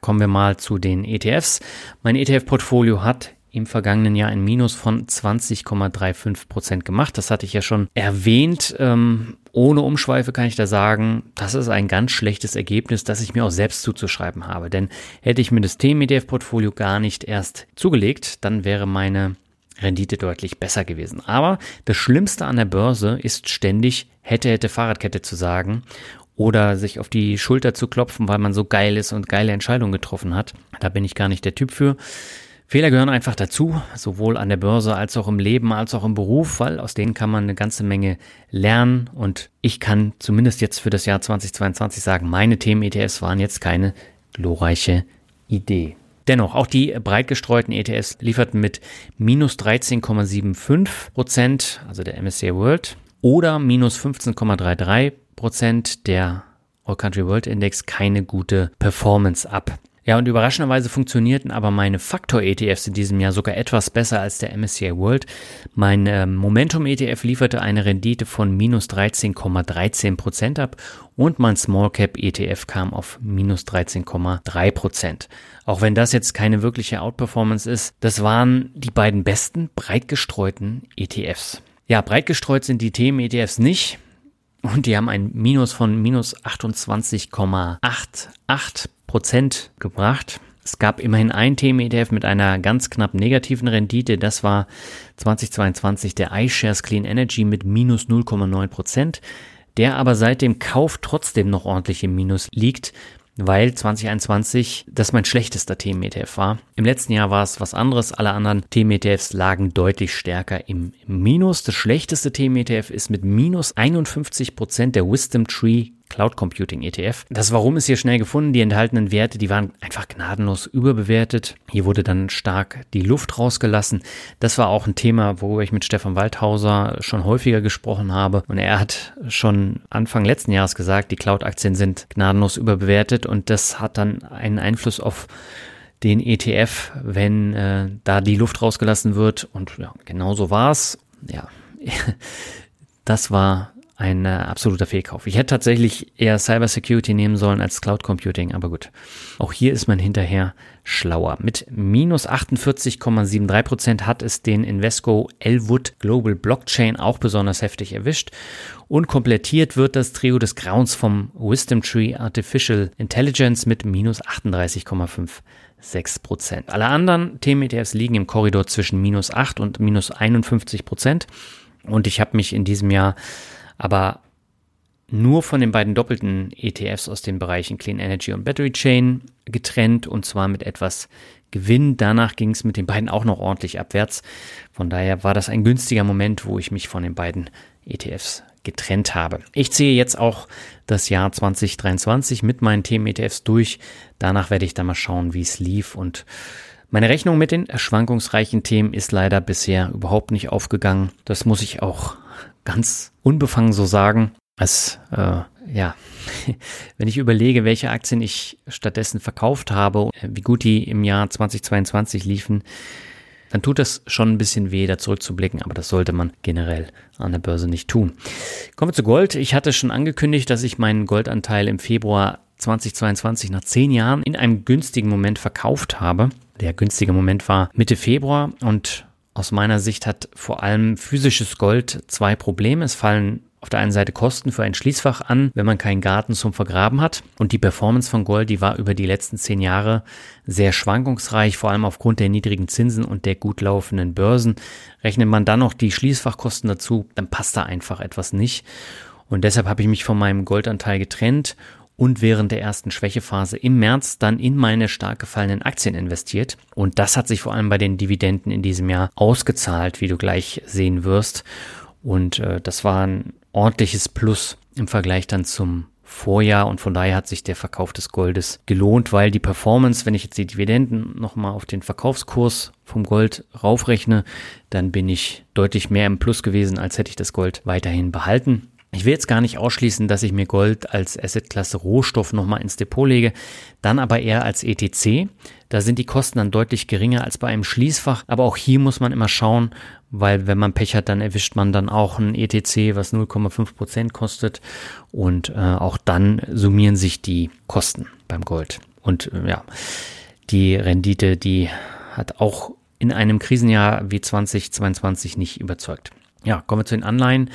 [0.00, 1.60] Kommen wir mal zu den ETFs.
[2.02, 7.18] Mein ETF-Portfolio hat im vergangenen Jahr ein Minus von 20,35 Prozent gemacht.
[7.18, 8.74] Das hatte ich ja schon erwähnt.
[8.78, 13.34] Ähm, ohne Umschweife kann ich da sagen, das ist ein ganz schlechtes Ergebnis, das ich
[13.34, 14.70] mir auch selbst zuzuschreiben habe.
[14.70, 14.88] Denn
[15.20, 19.36] hätte ich mir das Themen-ETF-Portfolio gar nicht erst zugelegt, dann wäre meine
[19.80, 21.20] Rendite deutlich besser gewesen.
[21.24, 25.82] Aber das Schlimmste an der Börse ist ständig hätte, hätte Fahrradkette zu sagen
[26.36, 29.92] oder sich auf die Schulter zu klopfen, weil man so geil ist und geile Entscheidungen
[29.92, 30.54] getroffen hat.
[30.80, 31.96] Da bin ich gar nicht der Typ für.
[32.70, 36.14] Fehler gehören einfach dazu, sowohl an der Börse als auch im Leben, als auch im
[36.14, 38.18] Beruf, weil aus denen kann man eine ganze Menge
[38.50, 39.08] lernen.
[39.14, 43.94] Und ich kann zumindest jetzt für das Jahr 2022 sagen, meine Themen-ETFs waren jetzt keine
[44.34, 45.04] glorreiche
[45.48, 45.96] Idee.
[46.28, 48.82] Dennoch, auch die breit gestreuten ETFs lieferten mit
[49.16, 56.44] minus 13,75 Prozent, also der MSCI World, oder minus 15,33 Prozent der
[56.84, 59.78] All Country World Index keine gute Performance ab.
[60.08, 64.56] Ja, und überraschenderweise funktionierten aber meine Faktor-ETFs in diesem Jahr sogar etwas besser als der
[64.56, 65.26] MSCI World.
[65.74, 70.76] Mein äh, Momentum-ETF lieferte eine Rendite von minus 13,13 Prozent ab
[71.14, 75.28] und mein Small Cap ETF kam auf minus 13,3 Prozent.
[75.66, 80.84] Auch wenn das jetzt keine wirkliche Outperformance ist, das waren die beiden besten breit gestreuten
[80.96, 81.60] ETFs.
[81.86, 83.98] Ja, breit gestreut sind die Themen-ETFs nicht.
[84.62, 90.40] Und die haben ein Minus von minus 28,88 Prozent gebracht.
[90.62, 94.18] Es gab immerhin ein Themen-ETF mit einer ganz knapp negativen Rendite.
[94.18, 94.68] Das war
[95.16, 99.20] 2022 der iShares Clean Energy mit minus 0,9 Prozent,
[99.78, 102.92] der aber seit dem Kauf trotzdem noch ordentlich im Minus liegt
[103.38, 106.58] weil 2021 das mein schlechtester Themen-ETF war.
[106.74, 108.12] Im letzten Jahr war es was anderes.
[108.12, 111.62] Alle anderen Themen-ETFs lagen deutlich stärker im Minus.
[111.62, 117.24] Das schlechteste Themen-ETF ist mit minus 51 Prozent der Wisdom Tree Cloud Computing ETF.
[117.30, 118.52] Das Warum ist hier schnell gefunden.
[118.52, 121.56] Die enthaltenen Werte, die waren einfach gnadenlos überbewertet.
[121.70, 124.02] Hier wurde dann stark die Luft rausgelassen.
[124.40, 128.42] Das war auch ein Thema, worüber ich mit Stefan Waldhauser schon häufiger gesprochen habe.
[128.48, 133.80] Und er hat schon Anfang letzten Jahres gesagt, die Cloud-Aktien sind gnadenlos überbewertet und das
[133.80, 135.26] hat dann einen Einfluss auf
[136.02, 139.48] den ETF, wenn äh, da die Luft rausgelassen wird.
[139.52, 140.98] Und ja, genau so war es.
[141.28, 141.48] Ja,
[143.04, 145.26] das war ein äh, absoluter Fehlkauf.
[145.26, 148.92] Ich hätte tatsächlich eher Cybersecurity nehmen sollen als Cloud Computing, aber gut.
[149.40, 151.36] Auch hier ist man hinterher schlauer.
[151.40, 158.30] Mit minus 48,73 Prozent hat es den Invesco Elwood Global Blockchain auch besonders heftig erwischt.
[158.86, 166.22] Und komplettiert wird das Trio des Grauens vom Wisdom Tree Artificial Intelligence mit minus 38,5
[166.22, 166.68] Prozent.
[166.68, 171.26] Alle anderen Themen-ETFs liegen im Korridor zwischen minus 8 und minus 51 Prozent.
[171.82, 173.16] Und ich habe mich in diesem Jahr
[173.78, 174.20] aber
[175.10, 180.06] nur von den beiden doppelten ETFs aus den Bereichen Clean Energy und Battery Chain getrennt
[180.06, 181.08] und zwar mit etwas
[181.50, 181.96] Gewinn.
[181.96, 184.22] Danach ging es mit den beiden auch noch ordentlich abwärts.
[184.70, 187.48] Von daher war das ein günstiger Moment, wo ich mich von den beiden
[187.86, 189.38] ETFs getrennt habe.
[189.54, 190.46] Ich ziehe jetzt auch
[190.86, 193.78] das Jahr 2023 mit meinen Themen-ETFs durch.
[194.18, 196.26] Danach werde ich dann mal schauen, wie es lief und
[196.90, 201.10] meine Rechnung mit den schwankungsreichen Themen ist leider bisher überhaupt nicht aufgegangen.
[201.26, 202.16] Das muss ich auch
[202.68, 204.32] ganz unbefangen so sagen.
[204.60, 205.40] Es, äh,
[205.72, 205.94] ja,
[206.98, 212.26] wenn ich überlege, welche Aktien ich stattdessen verkauft habe, wie gut die im Jahr 2022
[212.26, 212.62] liefen,
[213.48, 217.32] dann tut das schon ein bisschen weh, da zurückzublicken, aber das sollte man generell an
[217.32, 218.12] der Börse nicht tun.
[218.76, 219.34] Kommen wir zu Gold.
[219.34, 224.36] Ich hatte schon angekündigt, dass ich meinen Goldanteil im Februar 2022 nach zehn Jahren in
[224.36, 226.28] einem günstigen Moment verkauft habe.
[226.60, 229.07] Der günstige Moment war Mitte Februar und
[229.38, 232.84] aus meiner Sicht hat vor allem physisches Gold zwei Probleme.
[232.84, 236.34] Es fallen auf der einen Seite Kosten für ein Schließfach an, wenn man keinen Garten
[236.34, 237.22] zum Vergraben hat.
[237.38, 240.04] Und die Performance von Gold, die war über die letzten zehn Jahre
[240.46, 244.56] sehr schwankungsreich, vor allem aufgrund der niedrigen Zinsen und der gut laufenden Börsen.
[245.02, 248.64] Rechnet man dann noch die Schließfachkosten dazu, dann passt da einfach etwas nicht.
[249.28, 251.56] Und deshalb habe ich mich von meinem Goldanteil getrennt
[251.98, 256.56] und während der ersten Schwächephase im März dann in meine stark gefallenen Aktien investiert.
[256.76, 260.16] Und das hat sich vor allem bei den Dividenden in diesem Jahr ausgezahlt, wie du
[260.16, 261.42] gleich sehen wirst.
[262.04, 267.16] Und äh, das war ein ordentliches Plus im Vergleich dann zum Vorjahr und von daher
[267.16, 271.20] hat sich der Verkauf des Goldes gelohnt, weil die Performance, wenn ich jetzt die Dividenden
[271.20, 274.24] nochmal auf den Verkaufskurs vom Gold raufrechne,
[274.70, 278.68] dann bin ich deutlich mehr im Plus gewesen, als hätte ich das Gold weiterhin behalten.
[278.90, 282.76] Ich will jetzt gar nicht ausschließen, dass ich mir Gold als Assetklasse Rohstoff nochmal ins
[282.76, 283.32] Depot lege,
[283.82, 285.28] dann aber eher als ETC.
[285.68, 289.00] Da sind die Kosten dann deutlich geringer als bei einem Schließfach, aber auch hier muss
[289.00, 289.74] man immer schauen,
[290.10, 294.12] weil wenn man Pech hat, dann erwischt man dann auch ein ETC, was 0,5 Prozent
[294.14, 294.62] kostet
[295.12, 298.80] und äh, auch dann summieren sich die Kosten beim Gold.
[299.02, 299.64] Und äh, ja,
[300.48, 301.68] die Rendite, die
[302.12, 306.10] hat auch in einem Krisenjahr wie 2022 nicht überzeugt.
[306.44, 307.50] Ja, kommen wir zu den Anleihen.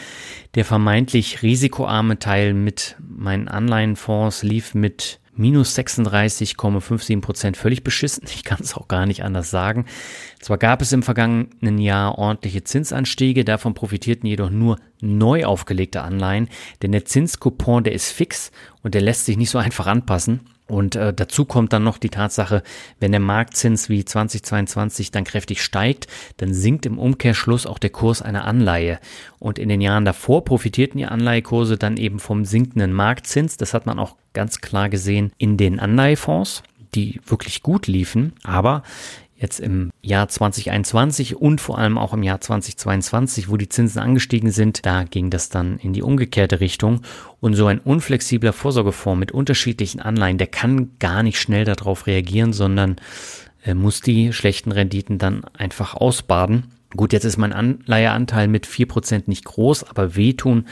[0.56, 8.26] Der vermeintlich risikoarme Teil mit meinen Anleihenfonds lief mit minus 36,57 Prozent völlig beschissen.
[8.28, 9.86] Ich kann es auch gar nicht anders sagen.
[10.40, 16.50] Zwar gab es im vergangenen Jahr ordentliche Zinsanstiege, davon profitierten jedoch nur neu aufgelegte Anleihen,
[16.82, 18.52] denn der Zinscoupon, der ist fix
[18.84, 20.42] und der lässt sich nicht so einfach anpassen.
[20.74, 22.63] Und äh, dazu kommt dann noch die Tatsache,
[22.99, 26.07] wenn der Marktzins wie 2022 dann kräftig steigt,
[26.38, 28.99] dann sinkt im Umkehrschluss auch der Kurs einer Anleihe.
[29.38, 33.57] Und in den Jahren davor profitierten die Anleihekurse dann eben vom sinkenden Marktzins.
[33.57, 36.63] Das hat man auch ganz klar gesehen in den Anleihefonds
[36.95, 38.34] die wirklich gut liefen.
[38.43, 38.84] Aber
[39.44, 44.52] jetzt im Jahr 2021 und vor allem auch im Jahr 2022, wo die Zinsen angestiegen
[44.52, 47.02] sind, da ging das dann in die umgekehrte Richtung.
[47.41, 52.54] Und so ein unflexibler Vorsorgefonds mit unterschiedlichen Anleihen, der kann gar nicht schnell darauf reagieren,
[52.54, 52.96] sondern
[53.66, 56.72] äh, muss die schlechten Renditen dann einfach ausbaden.
[56.96, 60.68] Gut, jetzt ist mein Anleiheanteil mit 4% nicht groß, aber wehtun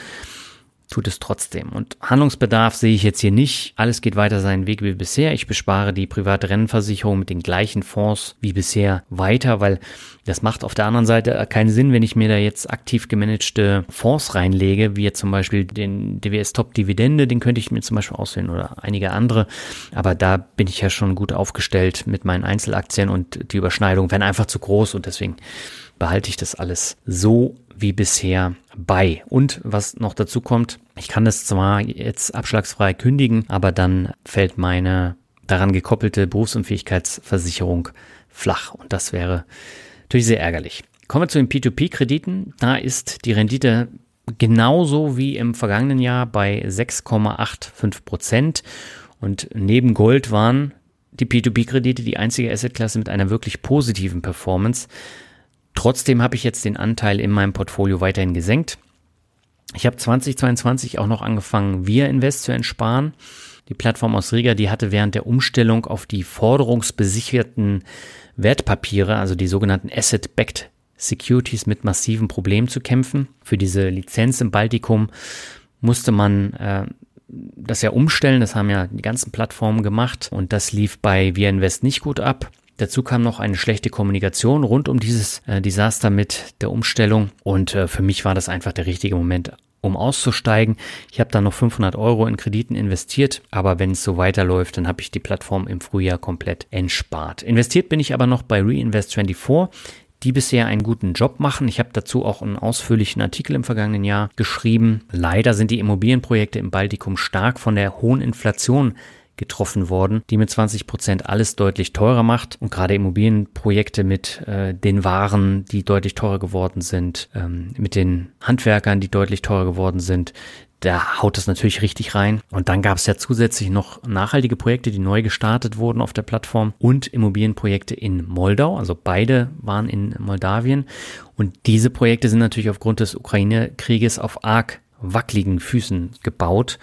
[0.92, 1.70] tut es trotzdem.
[1.70, 3.72] Und Handlungsbedarf sehe ich jetzt hier nicht.
[3.76, 5.32] Alles geht weiter seinen Weg wie bisher.
[5.32, 9.80] Ich bespare die private Rennversicherung mit den gleichen Fonds wie bisher weiter, weil
[10.26, 13.86] das macht auf der anderen Seite keinen Sinn, wenn ich mir da jetzt aktiv gemanagte
[13.88, 17.94] Fonds reinlege, wie jetzt zum Beispiel den DWS Top Dividende, den könnte ich mir zum
[17.94, 19.46] Beispiel auswählen oder einige andere.
[19.94, 24.22] Aber da bin ich ja schon gut aufgestellt mit meinen Einzelaktien und die Überschneidung wären
[24.22, 25.36] einfach zu groß und deswegen
[25.98, 29.22] behalte ich das alles so wie bisher bei.
[29.28, 34.56] Und was noch dazu kommt, ich kann das zwar jetzt abschlagsfrei kündigen, aber dann fällt
[34.56, 35.16] meine
[35.46, 37.88] daran gekoppelte Berufsunfähigkeitsversicherung
[38.28, 39.44] flach und das wäre
[40.04, 40.84] natürlich sehr ärgerlich.
[41.08, 42.54] Kommen wir zu den P2P-Krediten.
[42.58, 43.88] Da ist die Rendite
[44.38, 48.62] genauso wie im vergangenen Jahr bei 6,85 Prozent.
[49.20, 50.72] Und neben Gold waren
[51.10, 54.88] die P2P-Kredite die einzige Assetklasse mit einer wirklich positiven Performance.
[55.74, 58.78] Trotzdem habe ich jetzt den Anteil in meinem Portfolio weiterhin gesenkt.
[59.74, 63.14] Ich habe 2022 auch noch angefangen, Via Invest zu entsparen.
[63.68, 67.84] Die Plattform aus Riga, die hatte während der Umstellung auf die forderungsbesicherten
[68.36, 73.28] Wertpapiere, also die sogenannten Asset-Backed Securities, mit massiven Problemen zu kämpfen.
[73.42, 75.08] Für diese Lizenz im Baltikum
[75.80, 76.86] musste man äh,
[77.28, 78.40] das ja umstellen.
[78.40, 82.20] Das haben ja die ganzen Plattformen gemacht und das lief bei Via Invest nicht gut
[82.20, 82.50] ab.
[82.78, 87.74] Dazu kam noch eine schlechte Kommunikation rund um dieses äh, Desaster mit der Umstellung und
[87.74, 89.52] äh, für mich war das einfach der richtige Moment,
[89.82, 90.76] um auszusteigen.
[91.10, 94.88] Ich habe dann noch 500 Euro in Krediten investiert, aber wenn es so weiterläuft, dann
[94.88, 97.42] habe ich die Plattform im Frühjahr komplett entspart.
[97.42, 99.68] Investiert bin ich aber noch bei Reinvest24
[100.22, 101.68] die bisher einen guten Job machen.
[101.68, 105.00] Ich habe dazu auch einen ausführlichen Artikel im vergangenen Jahr geschrieben.
[105.10, 108.94] Leider sind die Immobilienprojekte im Baltikum stark von der hohen Inflation
[109.36, 112.56] getroffen worden, die mit 20 Prozent alles deutlich teurer macht.
[112.60, 118.32] Und gerade Immobilienprojekte mit äh, den Waren, die deutlich teurer geworden sind, ähm, mit den
[118.40, 120.32] Handwerkern, die deutlich teurer geworden sind,
[120.82, 122.40] da haut das natürlich richtig rein.
[122.50, 126.22] Und dann gab es ja zusätzlich noch nachhaltige Projekte, die neu gestartet wurden auf der
[126.22, 128.76] Plattform und Immobilienprojekte in Moldau.
[128.76, 130.86] Also beide waren in Moldawien.
[131.36, 136.78] Und diese Projekte sind natürlich aufgrund des Ukraine-Krieges auf arg wackeligen Füßen gebaut.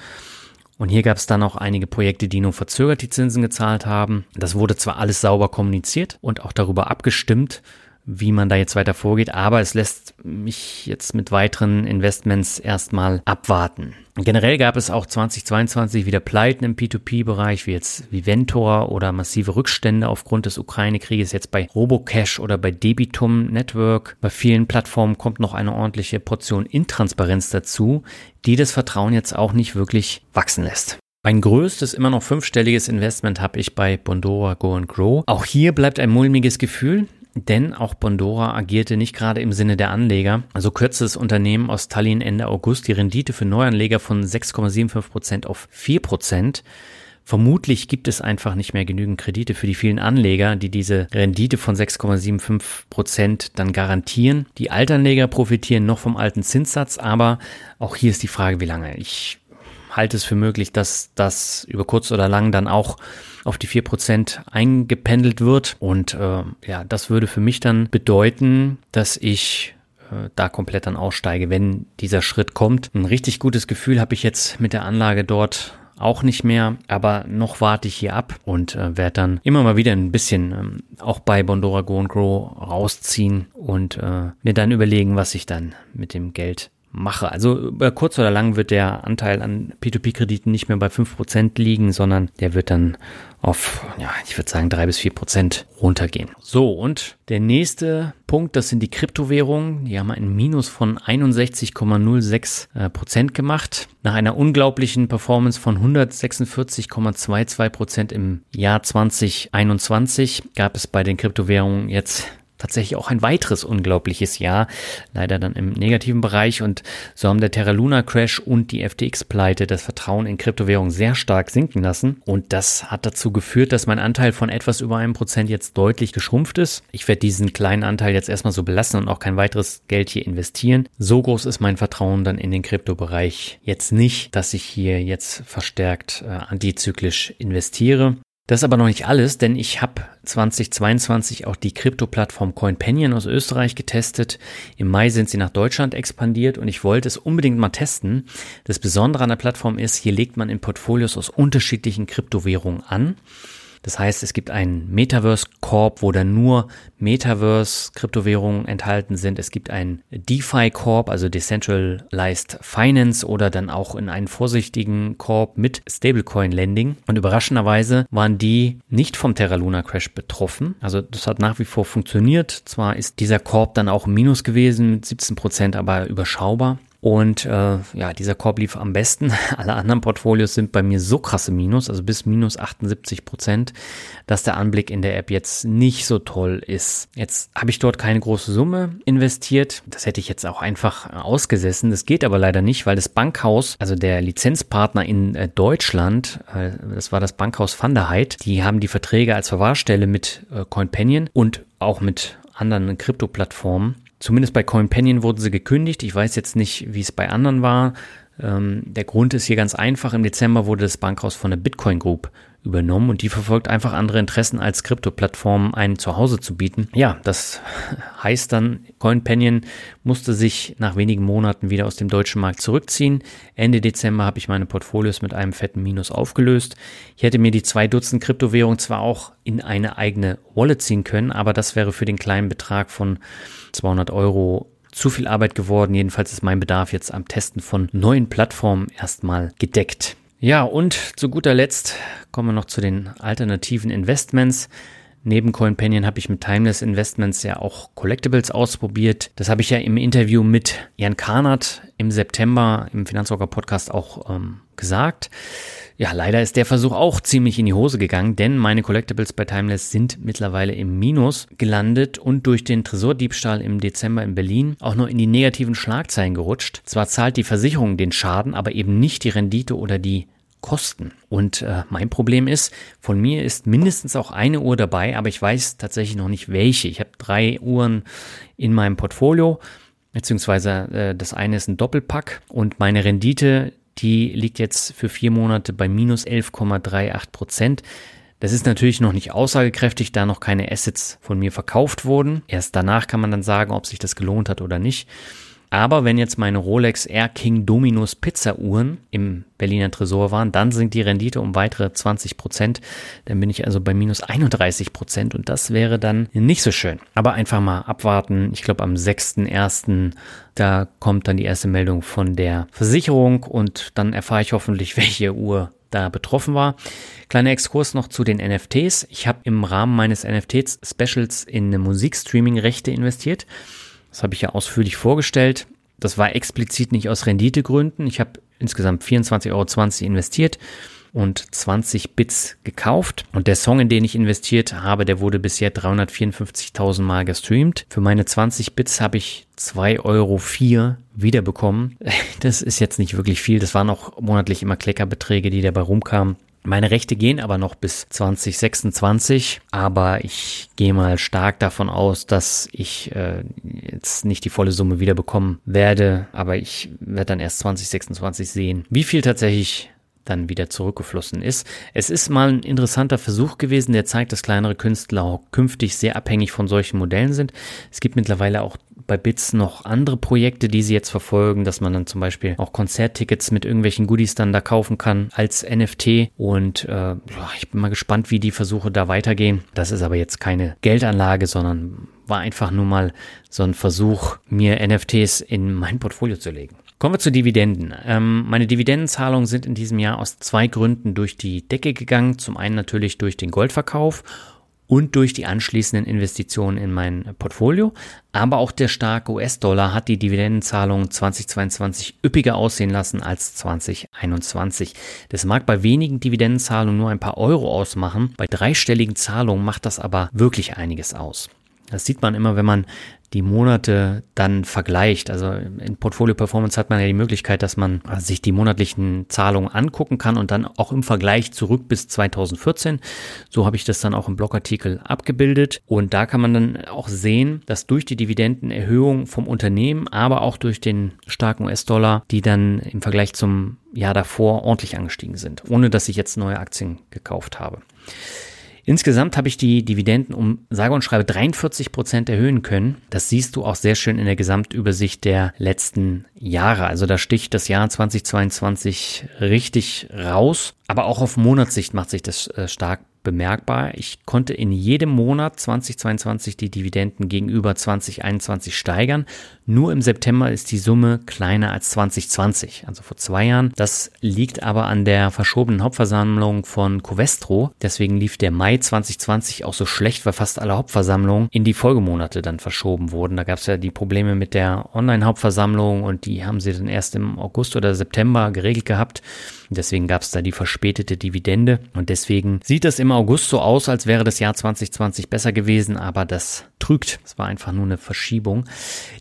[0.80, 4.26] Und hier gab es dann auch einige Projekte, die nur verzögert die Zinsen gezahlt haben.
[4.34, 7.62] Das wurde zwar alles sauber kommuniziert und auch darüber abgestimmt,
[8.12, 13.22] wie man da jetzt weiter vorgeht, aber es lässt mich jetzt mit weiteren Investments erstmal
[13.26, 13.94] abwarten.
[14.16, 20.10] Generell gab es auch 2022 wieder Pleiten im P2P-Bereich, wie jetzt Viventor oder massive Rückstände
[20.10, 24.18] aufgrund des Ukraine-Krieges, jetzt bei Robocash oder bei Debitum Network.
[24.22, 28.02] Bei vielen Plattformen kommt noch eine ordentliche Portion Intransparenz dazu,
[28.46, 30.98] die das Vertrauen jetzt auch nicht wirklich wachsen lässt.
[31.22, 35.24] Mein größtes, immer noch fünfstelliges Investment habe ich bei Bondora Go and Grow.
[35.28, 37.08] Auch hier bleibt ein mulmiges Gefühl.
[37.36, 40.44] Denn auch Bondora agierte nicht gerade im Sinne der Anleger.
[40.54, 45.48] Also kürzte das Unternehmen aus Tallinn Ende August die Rendite für Neuanleger von 6,75 Prozent
[45.48, 46.64] auf 4 Prozent.
[47.24, 51.58] Vermutlich gibt es einfach nicht mehr genügend Kredite für die vielen Anleger, die diese Rendite
[51.58, 54.48] von 6,75 Prozent dann garantieren.
[54.58, 57.38] Die Altanleger profitieren noch vom alten Zinssatz, aber
[57.78, 58.98] auch hier ist die Frage, wie lange.
[58.98, 59.38] Ich
[59.92, 62.98] halte es für möglich, dass das über kurz oder lang dann auch
[63.44, 65.76] auf die vier Prozent eingependelt wird.
[65.80, 69.76] Und äh, ja, das würde für mich dann bedeuten, dass ich
[70.12, 72.92] äh, da komplett dann aussteige, wenn dieser Schritt kommt.
[72.94, 77.26] Ein richtig gutes Gefühl habe ich jetzt mit der Anlage dort auch nicht mehr, aber
[77.28, 80.84] noch warte ich hier ab und äh, werde dann immer mal wieder ein bisschen ähm,
[81.00, 85.76] auch bei Bondora Go and Grow rausziehen und äh, mir dann überlegen, was ich dann
[85.94, 87.32] mit dem Geld mache.
[87.32, 91.92] Also über kurz oder lang wird der Anteil an P2P-Krediten nicht mehr bei 5% liegen,
[91.92, 92.98] sondern der wird dann
[93.42, 96.30] auf, ja, ich würde sagen, drei bis vier Prozent runtergehen.
[96.42, 99.86] So, und der nächste Punkt, das sind die Kryptowährungen.
[99.86, 103.88] Die haben einen Minus von 61,06 äh, Prozent gemacht.
[104.04, 111.90] Nach einer unglaublichen Performance von 146,22 Prozent im Jahr 2021 gab es bei den Kryptowährungen
[111.90, 112.28] jetzt
[112.60, 114.68] tatsächlich auch ein weiteres unglaubliches Jahr,
[115.14, 116.84] leider dann im negativen Bereich und
[117.16, 121.50] so haben der Terra Luna Crash und die FTX-Pleite das Vertrauen in Kryptowährungen sehr stark
[121.50, 125.50] sinken lassen und das hat dazu geführt, dass mein Anteil von etwas über einem Prozent
[125.50, 126.84] jetzt deutlich geschrumpft ist.
[126.92, 130.28] Ich werde diesen kleinen Anteil jetzt erstmal so belassen und auch kein weiteres Geld hier
[130.28, 130.88] investieren.
[130.98, 135.44] So groß ist mein Vertrauen dann in den Kryptobereich jetzt nicht, dass ich hier jetzt
[135.46, 138.18] verstärkt äh, antizyklisch investiere.
[138.50, 143.28] Das ist aber noch nicht alles, denn ich habe 2022 auch die Krypto-Plattform CoinPanion aus
[143.28, 144.40] Österreich getestet.
[144.76, 148.26] Im Mai sind sie nach Deutschland expandiert und ich wollte es unbedingt mal testen.
[148.64, 153.18] Das Besondere an der Plattform ist, hier legt man in Portfolios aus unterschiedlichen Kryptowährungen an.
[153.82, 156.68] Das heißt, es gibt einen Metaverse-Korb, wo dann nur
[156.98, 159.40] Metaverse-Kryptowährungen enthalten sind.
[159.40, 165.82] Es gibt einen DeFi-Korb, also Decentralized Finance oder dann auch in einen vorsichtigen Korb mit
[165.90, 166.98] Stablecoin-Lending.
[167.08, 170.76] Und überraschenderweise waren die nicht vom Terra Luna Crash betroffen.
[170.82, 172.52] Also das hat nach wie vor funktioniert.
[172.52, 176.80] Zwar ist dieser Korb dann auch im Minus gewesen mit 17 Prozent, aber überschaubar.
[177.02, 179.32] Und äh, ja, dieser Korb lief am besten.
[179.58, 183.74] Alle anderen Portfolios sind bei mir so krasse Minus, also bis minus 78 Prozent,
[184.28, 187.08] dass der Anblick in der App jetzt nicht so toll ist.
[187.16, 189.82] Jetzt habe ich dort keine große Summe investiert.
[189.86, 191.90] Das hätte ich jetzt auch einfach ausgesessen.
[191.90, 196.72] Das geht aber leider nicht, weil das Bankhaus, also der Lizenzpartner in äh, Deutschland, äh,
[196.94, 200.66] das war das Bankhaus Van der Heid, die haben die Verträge als Verwahrstelle mit äh,
[200.70, 203.96] CoinPanion und auch mit anderen Krypto-Plattformen.
[204.20, 206.04] Zumindest bei CoinPanion wurden sie gekündigt.
[206.04, 207.94] Ich weiß jetzt nicht, wie es bei anderen war.
[208.42, 210.14] Ähm, der Grund ist hier ganz einfach.
[210.14, 214.20] Im Dezember wurde das Bankhaus von der Bitcoin Group übernommen und die verfolgt einfach andere
[214.20, 216.90] Interessen als Krypto-Plattformen ein Zuhause zu bieten.
[216.94, 217.62] Ja, das
[218.24, 219.62] heißt dann, CoinPanion
[220.04, 223.24] musste sich nach wenigen Monaten wieder aus dem deutschen Markt zurückziehen.
[223.56, 226.76] Ende Dezember habe ich meine Portfolios mit einem fetten Minus aufgelöst.
[227.16, 231.32] Ich hätte mir die zwei Dutzend Kryptowährungen zwar auch in eine eigene Wallet ziehen können,
[231.32, 233.20] aber das wäre für den kleinen Betrag von
[233.72, 235.94] 200 Euro zu viel Arbeit geworden.
[235.94, 240.16] Jedenfalls ist mein Bedarf jetzt am Testen von neuen Plattformen erstmal gedeckt.
[240.40, 241.96] Ja, und zu guter Letzt
[242.32, 244.70] kommen wir noch zu den alternativen Investments.
[245.24, 249.32] Neben CoinPanion habe ich mit Timeless Investments ja auch Collectibles ausprobiert.
[249.36, 254.34] Das habe ich ja im Interview mit Jan Karnert im September im Finanzrocker Podcast auch
[254.34, 255.30] ähm, gesagt.
[255.98, 259.44] Ja, leider ist der Versuch auch ziemlich in die Hose gegangen, denn meine Collectibles bei
[259.44, 264.96] Timeless sind mittlerweile im Minus gelandet und durch den Tresordiebstahl im Dezember in Berlin auch
[264.96, 266.82] nur in die negativen Schlagzeilen gerutscht.
[266.86, 270.28] Zwar zahlt die Versicherung den Schaden, aber eben nicht die Rendite oder die
[270.62, 271.12] Kosten.
[271.30, 275.42] Und äh, mein Problem ist, von mir ist mindestens auch eine Uhr dabei, aber ich
[275.42, 276.88] weiß tatsächlich noch nicht welche.
[276.88, 278.04] Ich habe drei Uhren
[278.58, 279.60] in meinem Portfolio,
[280.12, 285.32] beziehungsweise äh, das eine ist ein Doppelpack und meine Rendite, die liegt jetzt für vier
[285.32, 287.84] Monate bei minus 11,38 Prozent.
[288.40, 292.42] Das ist natürlich noch nicht aussagekräftig, da noch keine Assets von mir verkauft wurden.
[292.48, 295.10] Erst danach kann man dann sagen, ob sich das gelohnt hat oder nicht.
[295.70, 300.72] Aber wenn jetzt meine Rolex Air King Dominus Pizza Uhren im Berliner Tresor waren, dann
[300.72, 302.82] sinkt die Rendite um weitere 20 Prozent.
[303.26, 307.00] Dann bin ich also bei minus 31 Prozent und das wäre dann nicht so schön.
[307.14, 308.50] Aber einfach mal abwarten.
[308.54, 310.12] Ich glaube am 6.1.
[310.56, 315.36] da kommt dann die erste Meldung von der Versicherung und dann erfahre ich hoffentlich, welche
[315.36, 316.76] Uhr da betroffen war.
[317.30, 319.08] Kleiner Exkurs noch zu den NFTs.
[319.10, 323.46] Ich habe im Rahmen meines NFT-Specials in eine Musikstreaming-Rechte investiert.
[324.20, 325.66] Das habe ich ja ausführlich vorgestellt.
[325.98, 328.06] Das war explizit nicht aus Renditegründen.
[328.06, 330.60] Ich habe insgesamt 24,20 Euro investiert
[331.14, 333.24] und 20 Bits gekauft.
[333.32, 337.86] Und der Song, in den ich investiert habe, der wurde bisher 354.000 Mal gestreamt.
[337.90, 340.42] Für meine 20 Bits habe ich 2,04 Euro
[341.16, 341.98] wiederbekommen.
[342.42, 343.60] Das ist jetzt nicht wirklich viel.
[343.60, 346.36] Das waren auch monatlich immer Kleckerbeträge, die dabei rumkamen.
[346.64, 352.68] Meine Rechte gehen aber noch bis 2026, aber ich gehe mal stark davon aus, dass
[352.72, 353.44] ich äh,
[353.92, 358.86] jetzt nicht die volle Summe wieder bekommen werde, aber ich werde dann erst 2026 sehen,
[358.90, 359.90] wie viel tatsächlich
[360.26, 361.68] dann wieder zurückgeflossen ist.
[361.94, 366.16] Es ist mal ein interessanter Versuch gewesen, der zeigt, dass kleinere Künstler auch künftig sehr
[366.16, 367.52] abhängig von solchen Modellen sind.
[367.92, 368.78] Es gibt mittlerweile auch
[369.10, 372.72] bei Bits noch andere Projekte, die sie jetzt verfolgen, dass man dann zum Beispiel auch
[372.72, 376.30] Konzerttickets mit irgendwelchen Goodies dann da kaufen kann als NFT.
[376.38, 377.16] Und äh,
[377.58, 379.64] ich bin mal gespannt, wie die Versuche da weitergehen.
[379.74, 383.12] Das ist aber jetzt keine Geldanlage, sondern war einfach nur mal
[383.50, 386.76] so ein Versuch, mir NFTs in mein Portfolio zu legen.
[387.00, 387.96] Kommen wir zu Dividenden.
[388.06, 392.38] Ähm, meine Dividendenzahlungen sind in diesem Jahr aus zwei Gründen durch die Decke gegangen.
[392.38, 394.24] Zum einen natürlich durch den Goldverkauf
[394.90, 397.94] und durch die anschließenden Investitionen in mein Portfolio.
[398.32, 404.96] Aber auch der starke US-Dollar hat die Dividendenzahlungen 2022 üppiger aussehen lassen als 2021.
[405.30, 408.34] Das mag bei wenigen Dividendenzahlungen nur ein paar Euro ausmachen.
[408.36, 411.50] Bei dreistelligen Zahlungen macht das aber wirklich einiges aus.
[411.92, 412.86] Das sieht man immer, wenn man
[413.34, 415.30] die Monate dann vergleicht.
[415.30, 419.70] Also in Portfolio Performance hat man ja die Möglichkeit, dass man sich die monatlichen Zahlungen
[419.70, 423.00] angucken kann und dann auch im Vergleich zurück bis 2014.
[423.50, 425.82] So habe ich das dann auch im Blogartikel abgebildet.
[425.86, 430.58] Und da kann man dann auch sehen, dass durch die Dividendenerhöhung vom Unternehmen, aber auch
[430.58, 435.90] durch den starken US-Dollar, die dann im Vergleich zum Jahr davor ordentlich angestiegen sind, ohne
[435.90, 437.80] dass ich jetzt neue Aktien gekauft habe.
[438.90, 442.96] Insgesamt habe ich die Dividenden um sage und schreibe 43 Prozent erhöhen können.
[443.12, 446.88] Das siehst du auch sehr schön in der Gesamtübersicht der letzten Jahre.
[446.88, 450.74] Also da sticht das Jahr 2022 richtig raus.
[450.88, 453.92] Aber auch auf Monatssicht macht sich das äh, stark bemerkbar.
[453.94, 459.28] Ich konnte in jedem Monat 2022 die Dividenden gegenüber 2021 steigern.
[459.70, 463.72] Nur im September ist die Summe kleiner als 2020, also vor zwei Jahren.
[463.76, 467.70] Das liegt aber an der verschobenen Hauptversammlung von Covestro.
[467.80, 472.42] Deswegen lief der Mai 2020 auch so schlecht, weil fast alle Hauptversammlungen in die Folgemonate
[472.42, 473.38] dann verschoben wurden.
[473.38, 477.14] Da gab es ja die Probleme mit der Online-Hauptversammlung und die haben sie dann erst
[477.14, 479.22] im August oder September geregelt gehabt.
[479.70, 483.88] Deswegen gab es da die verspätete Dividende und deswegen sieht es im August so aus,
[483.88, 487.20] als wäre das Jahr 2020 besser gewesen, aber das trügt.
[487.24, 488.66] Es war einfach nur eine Verschiebung.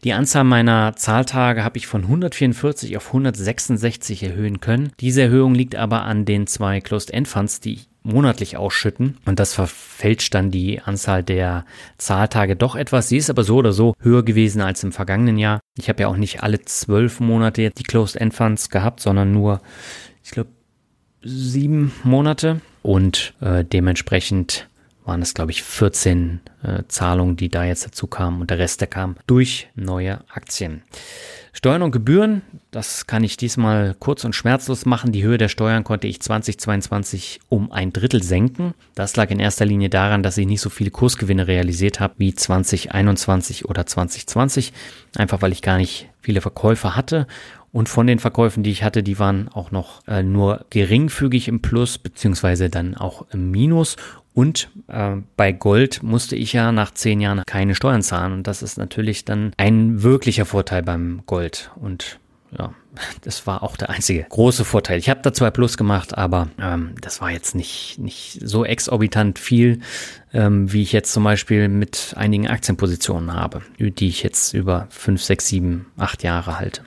[0.05, 4.93] Die Anzahl meiner Zahltage habe ich von 144 auf 166 erhöhen können.
[5.01, 9.55] Diese Erhöhung liegt aber an den zwei Closed-End Funds, die ich monatlich ausschütten und das
[9.55, 11.67] verfälscht dann die Anzahl der
[11.99, 13.09] Zahltage doch etwas.
[13.09, 15.61] Sie ist aber so oder so höher gewesen als im vergangenen Jahr.
[15.77, 19.61] Ich habe ja auch nicht alle zwölf Monate die Closed-End Funds gehabt, sondern nur
[20.25, 20.51] ich glaube,
[21.23, 24.69] sieben Monate und äh, dementsprechend
[25.09, 28.81] waren es, glaube ich, 14 äh, Zahlungen, die da jetzt dazu kamen und der Rest,
[28.81, 30.83] der kam durch neue Aktien.
[31.53, 35.11] Steuern und Gebühren, das kann ich diesmal kurz und schmerzlos machen.
[35.11, 38.75] Die Höhe der Steuern konnte ich 2022 um ein Drittel senken.
[38.95, 42.33] Das lag in erster Linie daran, dass ich nicht so viele Kursgewinne realisiert habe wie
[42.33, 44.73] 2021 oder 2020.
[45.17, 47.27] Einfach weil ich gar nicht viele Verkäufe hatte
[47.73, 51.61] und von den Verkäufen, die ich hatte, die waren auch noch äh, nur geringfügig im
[51.61, 53.97] Plus, beziehungsweise dann auch im Minus.
[54.35, 58.33] Und äh, bei Gold musste ich ja nach zehn Jahren keine Steuern zahlen.
[58.33, 61.71] Und das ist natürlich dann ein wirklicher Vorteil beim Gold.
[61.77, 62.19] Und
[62.57, 62.73] ja,
[63.23, 64.99] das war auch der einzige große Vorteil.
[64.99, 69.39] Ich habe da zwei Plus gemacht, aber ähm, das war jetzt nicht, nicht so exorbitant
[69.39, 69.81] viel,
[70.33, 75.23] ähm, wie ich jetzt zum Beispiel mit einigen Aktienpositionen habe, die ich jetzt über 5,
[75.23, 76.83] 6, 7, 8 Jahre halte.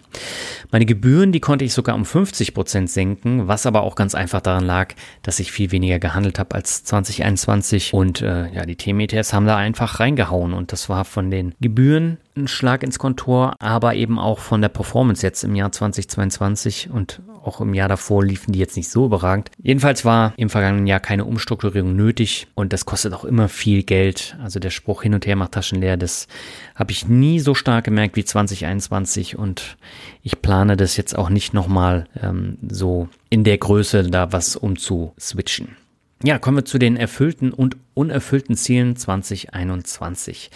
[0.71, 4.41] Meine Gebühren, die konnte ich sogar um 50 Prozent senken, was aber auch ganz einfach
[4.41, 4.93] daran lag,
[5.23, 9.57] dass ich viel weniger gehandelt habe als 2021 und äh, ja, die Themen-ETFs haben da
[9.57, 14.39] einfach reingehauen und das war von den Gebühren ein Schlag ins Kontor, aber eben auch
[14.39, 15.71] von der Performance jetzt im Jahr
[16.07, 19.49] 2022 und auch im Jahr davor liefen die jetzt nicht so überragend.
[19.61, 24.37] Jedenfalls war im vergangenen Jahr keine Umstrukturierung nötig und das kostet auch immer viel Geld.
[24.41, 26.27] Also der Spruch hin und her macht Taschen leer, das
[26.75, 29.77] habe ich nie so stark gemerkt wie 2021 und
[30.23, 35.75] ich plane das jetzt auch nicht nochmal ähm, so in der Größe da was umzuswitchen.
[36.23, 40.51] Ja, kommen wir zu den erfüllten und unerfüllten Zielen 2021.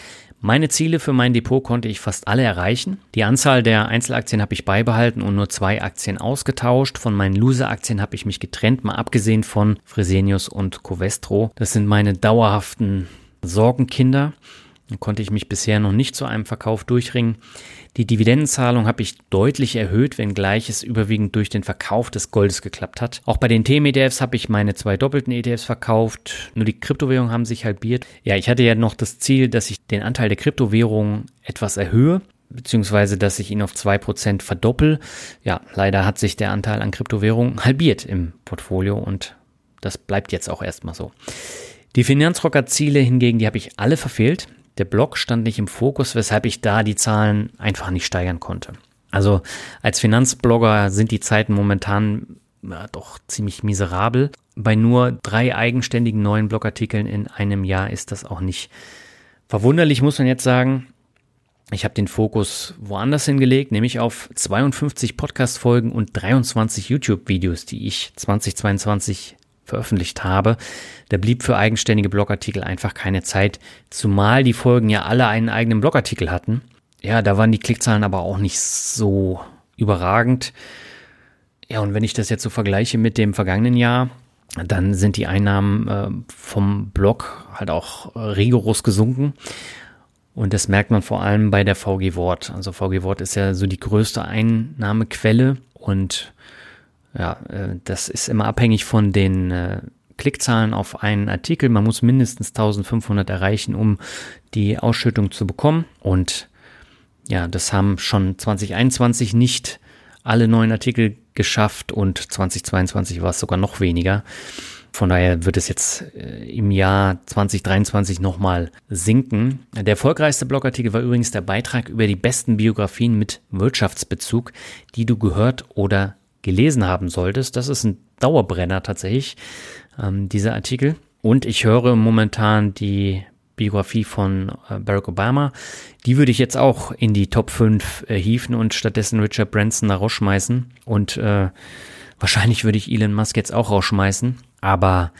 [0.45, 2.99] Meine Ziele für mein Depot konnte ich fast alle erreichen.
[3.15, 6.99] Die Anzahl der Einzelaktien habe ich beibehalten und nur zwei Aktien ausgetauscht.
[6.99, 11.49] Von meinen Loser-Aktien habe ich mich getrennt, mal abgesehen von Fresenius und Covestro.
[11.55, 13.07] Das sind meine dauerhaften
[13.41, 14.33] Sorgenkinder.
[14.87, 17.37] Da konnte ich mich bisher noch nicht zu einem Verkauf durchringen.
[17.97, 23.01] Die Dividendenzahlung habe ich deutlich erhöht, wenngleich es überwiegend durch den Verkauf des Goldes geklappt
[23.01, 23.21] hat.
[23.25, 26.51] Auch bei den Themen-ETFs habe ich meine zwei doppelten ETFs verkauft.
[26.55, 28.05] Nur die Kryptowährungen haben sich halbiert.
[28.23, 32.21] Ja, ich hatte ja noch das Ziel, dass ich den Anteil der Kryptowährungen etwas erhöhe
[32.49, 34.99] beziehungsweise dass ich ihn auf zwei Prozent verdoppel.
[35.43, 39.35] Ja, leider hat sich der Anteil an Kryptowährungen halbiert im Portfolio und
[39.81, 41.11] das bleibt jetzt auch erstmal so.
[41.95, 44.47] Die Finanzrocker-Ziele hingegen, die habe ich alle verfehlt.
[44.78, 48.73] Der Blog stand nicht im Fokus, weshalb ich da die Zahlen einfach nicht steigern konnte.
[49.11, 49.41] Also
[49.82, 54.32] als Finanzblogger sind die Zeiten momentan ja, doch ziemlich miserabel.
[54.55, 58.69] Bei nur drei eigenständigen neuen Blogartikeln in einem Jahr ist das auch nicht
[59.47, 60.88] verwunderlich, muss man jetzt sagen.
[61.71, 68.13] Ich habe den Fokus woanders hingelegt, nämlich auf 52 Podcast-Folgen und 23 YouTube-Videos, die ich
[68.15, 69.36] 2022
[69.66, 70.57] veröffentlicht habe.
[71.09, 73.59] Da blieb für eigenständige Blogartikel einfach keine Zeit,
[73.89, 76.61] zumal die Folgen ja alle einen eigenen Blogartikel hatten.
[77.01, 79.41] Ja, da waren die Klickzahlen aber auch nicht so
[79.78, 80.53] überragend.
[81.68, 84.09] Ja, und wenn ich das jetzt so vergleiche mit dem vergangenen Jahr,
[84.63, 89.34] dann sind die Einnahmen äh, vom Blog halt auch rigoros gesunken.
[90.34, 92.51] Und das merkt man vor allem bei der VG Wort.
[92.53, 96.34] Also VG Wort ist ja so die größte Einnahmequelle und
[97.18, 99.82] ja, äh, das ist immer abhängig von den äh,
[100.18, 101.70] Klickzahlen auf einen Artikel.
[101.70, 103.97] Man muss mindestens 1500 erreichen, um
[104.53, 105.86] die Ausschüttung zu bekommen.
[105.99, 106.49] Und
[107.28, 109.80] ja, das haben schon 2021 nicht
[110.24, 114.24] alle neuen Artikel geschafft und 2022 war es sogar noch weniger.
[114.91, 119.59] Von daher wird es jetzt äh, im Jahr 2023 nochmal sinken.
[119.76, 124.53] Der erfolgreichste Blogartikel war übrigens der Beitrag über die besten Biografien mit Wirtschaftsbezug,
[124.95, 127.57] die du gehört oder gelesen haben solltest.
[127.57, 129.35] Das ist ein Dauerbrenner tatsächlich,
[130.01, 130.95] ähm, dieser Artikel.
[131.21, 133.23] Und ich höre momentan die
[133.55, 135.51] Biografie von äh, Barack Obama.
[136.05, 139.89] Die würde ich jetzt auch in die Top 5 äh, hieven und stattdessen Richard Branson
[139.89, 140.71] da rausschmeißen.
[140.85, 141.49] Und äh,
[142.19, 144.37] wahrscheinlich würde ich Elon Musk jetzt auch rausschmeißen.
[144.61, 145.11] Aber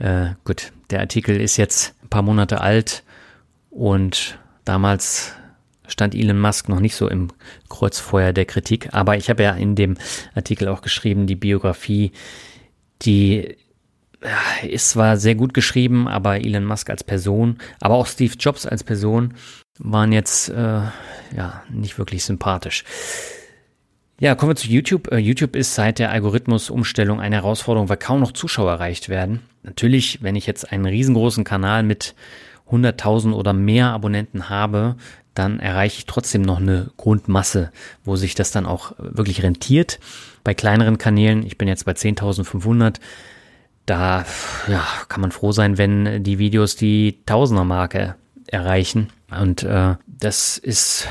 [0.00, 3.04] äh, gut, der Artikel ist jetzt ein paar Monate alt
[3.70, 5.34] und damals
[5.92, 7.28] stand Elon Musk noch nicht so im
[7.68, 8.88] Kreuzfeuer der Kritik.
[8.92, 9.96] Aber ich habe ja in dem
[10.34, 12.12] Artikel auch geschrieben, die Biografie,
[13.02, 13.56] die
[14.62, 18.84] ist zwar sehr gut geschrieben, aber Elon Musk als Person, aber auch Steve Jobs als
[18.84, 19.34] Person
[19.78, 20.82] waren jetzt äh,
[21.36, 22.84] ja nicht wirklich sympathisch.
[24.20, 25.10] Ja, kommen wir zu YouTube.
[25.10, 29.40] Uh, YouTube ist seit der Algorithmusumstellung eine Herausforderung, weil kaum noch Zuschauer erreicht werden.
[29.64, 32.14] Natürlich, wenn ich jetzt einen riesengroßen Kanal mit
[32.70, 34.96] 100.000 oder mehr Abonnenten habe,
[35.34, 37.72] dann erreiche ich trotzdem noch eine Grundmasse,
[38.04, 39.98] wo sich das dann auch wirklich rentiert.
[40.44, 42.96] Bei kleineren Kanälen, ich bin jetzt bei 10.500,
[43.86, 44.24] da
[44.68, 48.16] ja, kann man froh sein, wenn die Videos die Tausender-Marke
[48.46, 49.08] erreichen.
[49.30, 51.08] Und äh, das ist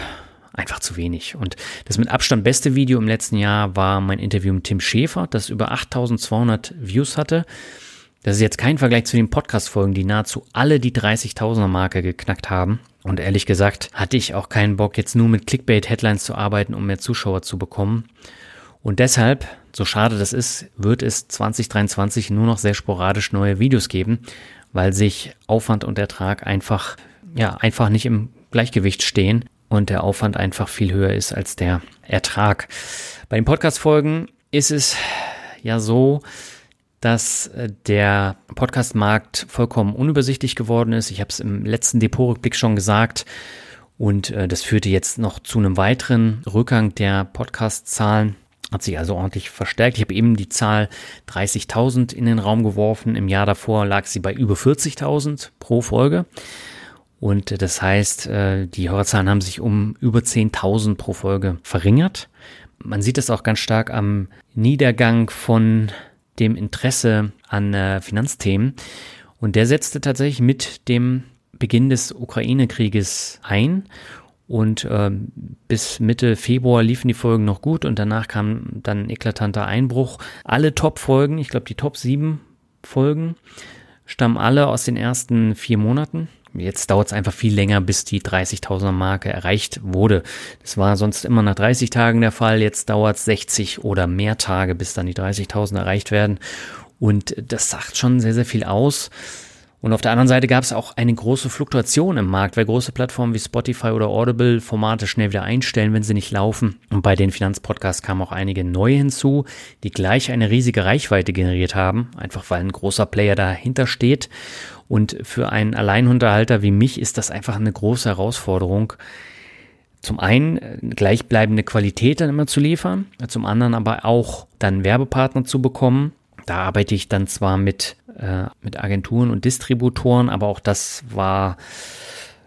[0.53, 1.35] einfach zu wenig.
[1.35, 1.55] Und
[1.85, 5.49] das mit Abstand beste Video im letzten Jahr war mein Interview mit Tim Schäfer, das
[5.49, 7.45] über 8200 Views hatte.
[8.23, 12.49] Das ist jetzt kein Vergleich zu den Podcast-Folgen, die nahezu alle die 30.000er Marke geknackt
[12.49, 12.79] haben.
[13.03, 16.85] Und ehrlich gesagt hatte ich auch keinen Bock, jetzt nur mit Clickbait-Headlines zu arbeiten, um
[16.85, 18.05] mehr Zuschauer zu bekommen.
[18.83, 23.89] Und deshalb, so schade das ist, wird es 2023 nur noch sehr sporadisch neue Videos
[23.89, 24.19] geben,
[24.73, 26.95] weil sich Aufwand und Ertrag einfach,
[27.35, 31.81] ja, einfach nicht im Gleichgewicht stehen und der Aufwand einfach viel höher ist als der
[32.01, 32.67] Ertrag.
[33.29, 34.95] Bei den Podcast-Folgen ist es
[35.63, 36.21] ja so,
[37.01, 41.11] dass äh, der Podcast-Markt vollkommen unübersichtlich geworden ist.
[41.11, 43.25] Ich habe es im letzten Depotrückblick schon gesagt.
[43.97, 48.35] Und äh, das führte jetzt noch zu einem weiteren Rückgang der Podcast-Zahlen.
[48.71, 49.97] Hat sich also ordentlich verstärkt.
[49.97, 50.89] Ich habe eben die Zahl
[51.27, 53.15] 30.000 in den Raum geworfen.
[53.15, 56.25] Im Jahr davor lag sie bei über 40.000 pro Folge.
[57.19, 62.29] Und das heißt, äh, die Hörerzahlen haben sich um über 10.000 pro Folge verringert.
[62.83, 65.91] Man sieht das auch ganz stark am Niedergang von
[66.39, 68.73] dem Interesse an äh, Finanzthemen.
[69.39, 71.23] Und der setzte tatsächlich mit dem
[71.57, 73.85] Beginn des Ukraine-Krieges ein.
[74.47, 75.11] Und äh,
[75.67, 80.17] bis Mitte Februar liefen die Folgen noch gut und danach kam dann ein eklatanter Einbruch.
[80.43, 82.41] Alle Top-Folgen, ich glaube die Top 7
[82.83, 83.35] Folgen,
[84.05, 86.27] stammen alle aus den ersten vier Monaten.
[86.53, 90.23] Jetzt dauert es einfach viel länger, bis die 30.000er Marke erreicht wurde.
[90.61, 92.61] Das war sonst immer nach 30 Tagen der Fall.
[92.61, 96.39] Jetzt dauert es 60 oder mehr Tage, bis dann die 30.000 erreicht werden.
[96.99, 99.09] Und das sagt schon sehr, sehr viel aus.
[99.81, 102.91] Und auf der anderen Seite gab es auch eine große Fluktuation im Markt, weil große
[102.91, 106.79] Plattformen wie Spotify oder Audible Formate schnell wieder einstellen, wenn sie nicht laufen.
[106.91, 109.45] Und bei den Finanzpodcasts kamen auch einige neue hinzu,
[109.83, 114.29] die gleich eine riesige Reichweite generiert haben, einfach weil ein großer Player dahinter steht.
[114.91, 118.91] Und für einen Alleinunterhalter wie mich ist das einfach eine große Herausforderung.
[120.01, 125.45] Zum einen äh, gleichbleibende Qualität dann immer zu liefern, zum anderen aber auch dann Werbepartner
[125.45, 126.11] zu bekommen.
[126.45, 131.55] Da arbeite ich dann zwar mit, äh, mit Agenturen und Distributoren, aber auch das war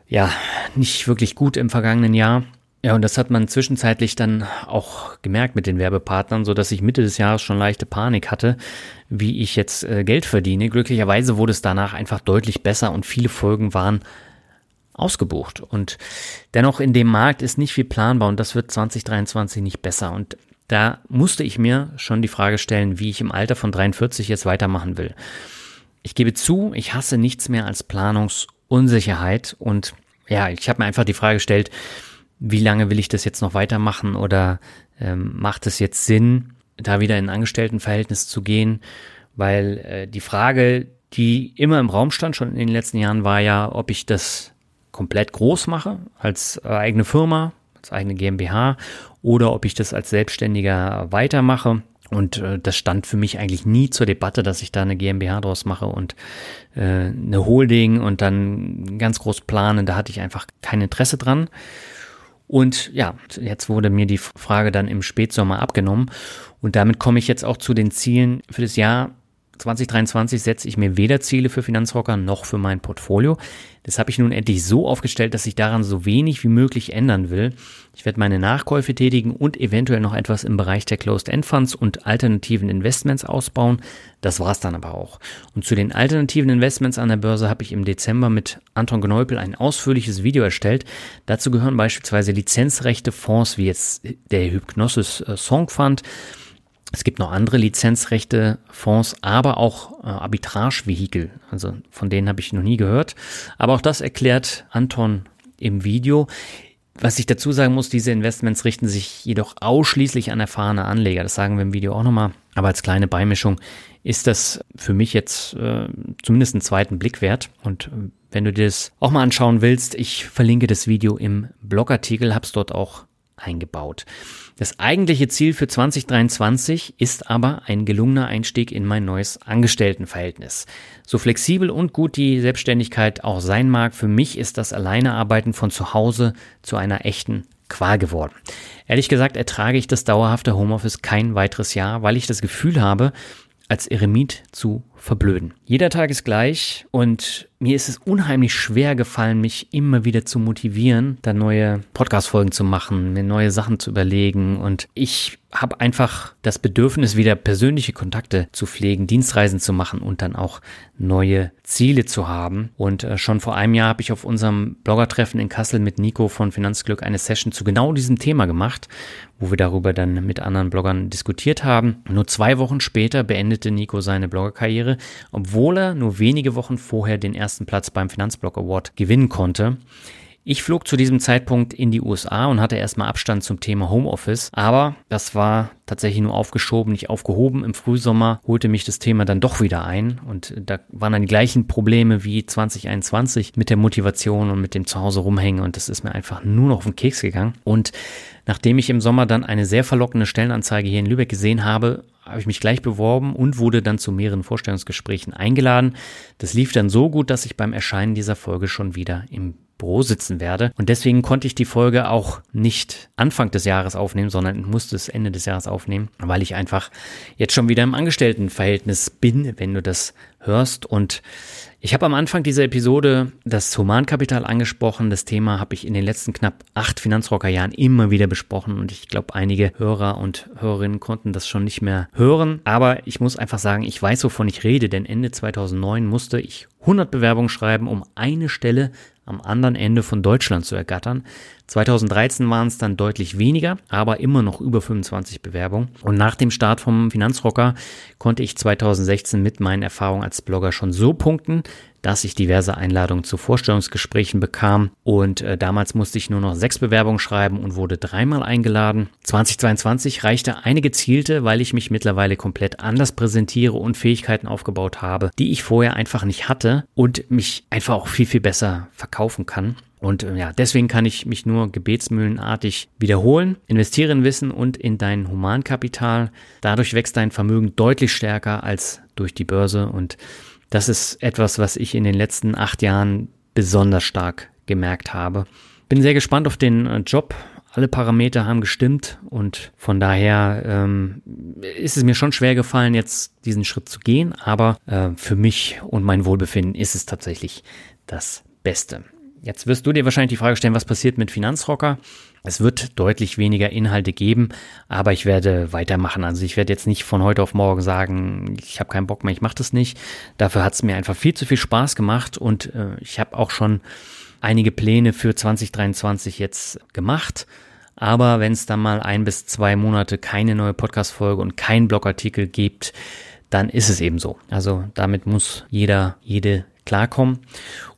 [0.07, 0.29] ja
[0.75, 2.43] nicht wirklich gut im vergangenen Jahr.
[2.85, 6.83] Ja, und das hat man zwischenzeitlich dann auch gemerkt mit den Werbepartnern, so dass ich
[6.83, 8.59] Mitte des Jahres schon leichte Panik hatte,
[9.09, 10.69] wie ich jetzt äh, Geld verdiene.
[10.69, 14.01] Glücklicherweise wurde es danach einfach deutlich besser und viele Folgen waren
[14.93, 15.61] ausgebucht.
[15.63, 15.97] Und
[16.53, 20.13] dennoch in dem Markt ist nicht viel planbar und das wird 2023 nicht besser.
[20.13, 20.37] Und
[20.69, 24.45] da musste ich mir schon die Frage stellen, wie ich im Alter von 43 jetzt
[24.45, 25.15] weitermachen will.
[26.03, 29.95] Ich gebe zu, ich hasse nichts mehr als Planungsunsicherheit und
[30.29, 31.71] ja, ich habe mir einfach die Frage gestellt,
[32.39, 34.61] wie lange will ich das jetzt noch weitermachen oder
[35.01, 38.81] ähm, macht es jetzt Sinn, da wieder in ein Angestelltenverhältnis zu gehen?
[39.37, 43.41] Weil äh, die Frage, die immer im Raum stand, schon in den letzten Jahren, war
[43.41, 44.53] ja, ob ich das
[44.93, 48.77] komplett groß mache, als äh, eigene Firma, als eigene GmbH,
[49.23, 51.83] oder ob ich das als Selbstständiger weitermache.
[52.11, 55.41] Und äh, das stand für mich eigentlich nie zur Debatte, dass ich da eine GmbH
[55.41, 56.15] draus mache und
[56.77, 59.87] äh, eine Holding und dann ganz groß planen.
[59.87, 61.49] Da hatte ich einfach kein Interesse dran.
[62.47, 66.11] Und ja, jetzt wurde mir die Frage dann im Spätsommer abgenommen.
[66.61, 69.13] Und damit komme ich jetzt auch zu den Zielen für das Jahr
[69.59, 73.37] 2023 setze ich mir weder Ziele für Finanzrocker noch für mein Portfolio.
[73.85, 77.29] Das habe ich nun endlich so aufgestellt, dass ich daran so wenig wie möglich ändern
[77.29, 77.53] will.
[77.95, 82.07] Ich werde meine Nachkäufe tätigen und eventuell noch etwas im Bereich der Closed-End Funds und
[82.07, 83.83] alternativen Investments ausbauen.
[84.23, 85.21] Das war's dann aber auch.
[85.55, 89.37] Und zu den alternativen Investments an der Börse habe ich im Dezember mit Anton Gneupel
[89.37, 90.87] ein ausführliches Video erstellt.
[91.27, 96.03] Dazu gehören beispielsweise Lizenzrechte Fonds wie jetzt der Hypnosis äh, Song Fund
[96.95, 101.31] es gibt noch andere Lizenzrechte, Fonds, aber auch äh, Arbitragevehikel.
[101.51, 103.17] Also von denen habe ich noch nie gehört.
[103.59, 105.25] Aber auch das erklärt Anton
[105.59, 106.29] im Video.
[106.95, 111.25] Was ich dazu sagen muss, diese Investments richten sich jedoch ausschließlich an erfahrene Anleger.
[111.25, 112.31] Das sagen wir im Video auch nochmal.
[112.55, 113.61] Aber als kleine Beimischung
[114.05, 115.89] ist das für mich jetzt äh,
[116.23, 117.51] zumindest einen zweiten Blick wert.
[117.65, 121.49] Und äh, wenn du dir das auch mal anschauen willst, ich verlinke das Video im
[121.61, 123.05] Blogartikel, habe es dort auch
[123.37, 124.07] eingebaut.
[124.57, 130.67] Das eigentliche Ziel für 2023 ist aber ein gelungener Einstieg in mein neues Angestelltenverhältnis.
[131.05, 135.73] So flexibel und gut die Selbstständigkeit auch sein mag, für mich ist das Alleinearbeiten von
[135.73, 138.33] zu Hause zu einer echten Qual geworden.
[138.87, 143.13] Ehrlich gesagt ertrage ich das dauerhafte Homeoffice kein weiteres Jahr, weil ich das Gefühl habe,
[143.69, 145.55] als Eremit zu verblöden.
[145.65, 150.39] Jeder Tag ist gleich und mir ist es unheimlich schwer gefallen, mich immer wieder zu
[150.39, 154.59] motivieren, da neue Podcast-Folgen zu machen, mir neue Sachen zu überlegen.
[154.59, 160.21] Und ich habe einfach das Bedürfnis, wieder persönliche Kontakte zu pflegen, Dienstreisen zu machen und
[160.21, 160.61] dann auch
[160.99, 162.71] neue Ziele zu haben.
[162.77, 166.27] Und äh, schon vor einem Jahr habe ich auf unserem Bloggertreffen in Kassel mit Nico
[166.27, 168.89] von Finanzglück eine Session zu genau diesem Thema gemacht,
[169.39, 172.03] wo wir darüber dann mit anderen Bloggern diskutiert haben.
[172.09, 174.99] Nur zwei Wochen später beendete Nico seine Bloggerkarriere,
[175.31, 179.77] obwohl er nur wenige Wochen vorher den ersten Platz beim Finanzblock Award gewinnen konnte.
[180.47, 184.51] Ich flog zu diesem Zeitpunkt in die USA und hatte erstmal Abstand zum Thema Homeoffice,
[184.53, 187.65] aber das war tatsächlich nur aufgeschoben, nicht aufgehoben.
[187.65, 191.29] Im Frühsommer holte mich das Thema dann doch wieder ein und da waren dann die
[191.29, 196.05] gleichen Probleme wie 2021 mit der Motivation und mit dem Zuhause rumhängen und das ist
[196.05, 197.55] mir einfach nur noch auf den Keks gegangen.
[197.65, 197.93] Und
[198.45, 202.41] nachdem ich im Sommer dann eine sehr verlockende Stellenanzeige hier in Lübeck gesehen habe, habe
[202.41, 205.97] ich mich gleich beworben und wurde dann zu mehreren Vorstellungsgesprächen eingeladen.
[206.37, 209.55] Das lief dann so gut, dass ich beim Erscheinen dieser Folge schon wieder im
[209.85, 210.73] Büro sitzen werde.
[210.79, 215.11] Und deswegen konnte ich die Folge auch nicht Anfang des Jahres aufnehmen, sondern musste es
[215.11, 216.91] Ende des Jahres aufnehmen, weil ich einfach
[217.37, 220.87] jetzt schon wieder im Angestelltenverhältnis bin, wenn du das hörst.
[220.87, 221.23] Und
[221.81, 225.11] ich habe am Anfang dieser Episode das Humankapital angesprochen.
[225.11, 229.09] Das Thema habe ich in den letzten knapp acht Finanzrockerjahren immer wieder besprochen und ich
[229.09, 232.61] glaube, einige Hörer und Hörerinnen konnten das schon nicht mehr hören.
[232.65, 236.69] Aber ich muss einfach sagen, ich weiß, wovon ich rede, denn Ende 2009 musste ich
[236.81, 238.91] 100 Bewerbungen schreiben, um eine Stelle
[239.27, 241.25] am anderen Ende von Deutschland zu ergattern.
[241.67, 245.89] 2013 waren es dann deutlich weniger, aber immer noch über 25 Bewerbungen.
[246.03, 247.75] Und nach dem Start vom Finanzrocker
[248.19, 251.63] konnte ich 2016 mit meinen Erfahrungen als Blogger schon so punkten,
[252.05, 256.79] dass ich diverse Einladungen zu Vorstellungsgesprächen bekam und äh, damals musste ich nur noch sechs
[256.79, 259.09] Bewerbungen schreiben und wurde dreimal eingeladen.
[259.23, 265.31] 2022 reichte eine gezielte, weil ich mich mittlerweile komplett anders präsentiere und Fähigkeiten aufgebaut habe,
[265.39, 269.77] die ich vorher einfach nicht hatte und mich einfach auch viel, viel besser verkaufen kann.
[270.05, 273.57] Und äh, ja, deswegen kann ich mich nur gebetsmühlenartig wiederholen.
[273.67, 276.31] Investiere in Wissen und in dein Humankapital.
[276.61, 280.19] Dadurch wächst dein Vermögen deutlich stärker als durch die Börse und
[280.75, 285.47] das ist etwas, was ich in den letzten acht Jahren besonders stark gemerkt habe.
[285.89, 287.33] Bin sehr gespannt auf den äh, Job.
[287.71, 291.23] Alle Parameter haben gestimmt und von daher ähm,
[291.77, 294.33] ist es mir schon schwer gefallen, jetzt diesen Schritt zu gehen.
[294.33, 297.63] Aber äh, für mich und mein Wohlbefinden ist es tatsächlich
[298.07, 299.05] das Beste.
[299.45, 301.99] Jetzt wirst du dir wahrscheinlich die Frage stellen, was passiert mit Finanzrocker?
[302.45, 304.49] Es wird deutlich weniger Inhalte geben,
[304.89, 306.25] aber ich werde weitermachen.
[306.25, 309.35] Also ich werde jetzt nicht von heute auf morgen sagen, ich habe keinen Bock mehr,
[309.35, 310.01] ich mache das nicht.
[310.39, 313.51] Dafür hat es mir einfach viel zu viel Spaß gemacht und äh, ich habe auch
[313.51, 313.83] schon
[314.41, 317.47] einige Pläne für 2023 jetzt gemacht.
[317.97, 322.47] Aber wenn es dann mal ein bis zwei Monate keine neue Podcast-Folge und kein Blogartikel
[322.47, 322.95] gibt,
[323.51, 324.39] dann ist es eben so.
[324.49, 327.39] Also damit muss jeder, jede klarkommen.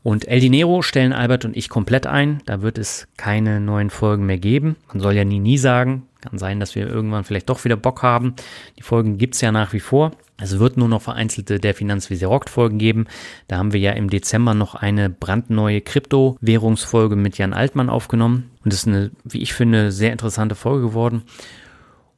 [0.02, 2.40] Und El Dinero stellen Albert und ich komplett ein.
[2.46, 4.76] Da wird es keine neuen Folgen mehr geben.
[4.88, 6.06] Man soll ja nie, nie sagen.
[6.20, 8.34] Kann sein, dass wir irgendwann vielleicht doch wieder Bock haben.
[8.78, 10.12] Die Folgen gibt's ja nach wie vor.
[10.38, 13.06] Es wird nur noch vereinzelte der Finanz wie sie rockt Folgen geben.
[13.48, 18.50] Da haben wir ja im Dezember noch eine brandneue Kryptowährungsfolge mit Jan Altmann aufgenommen.
[18.64, 21.22] Und das ist eine, wie ich finde, sehr interessante Folge geworden.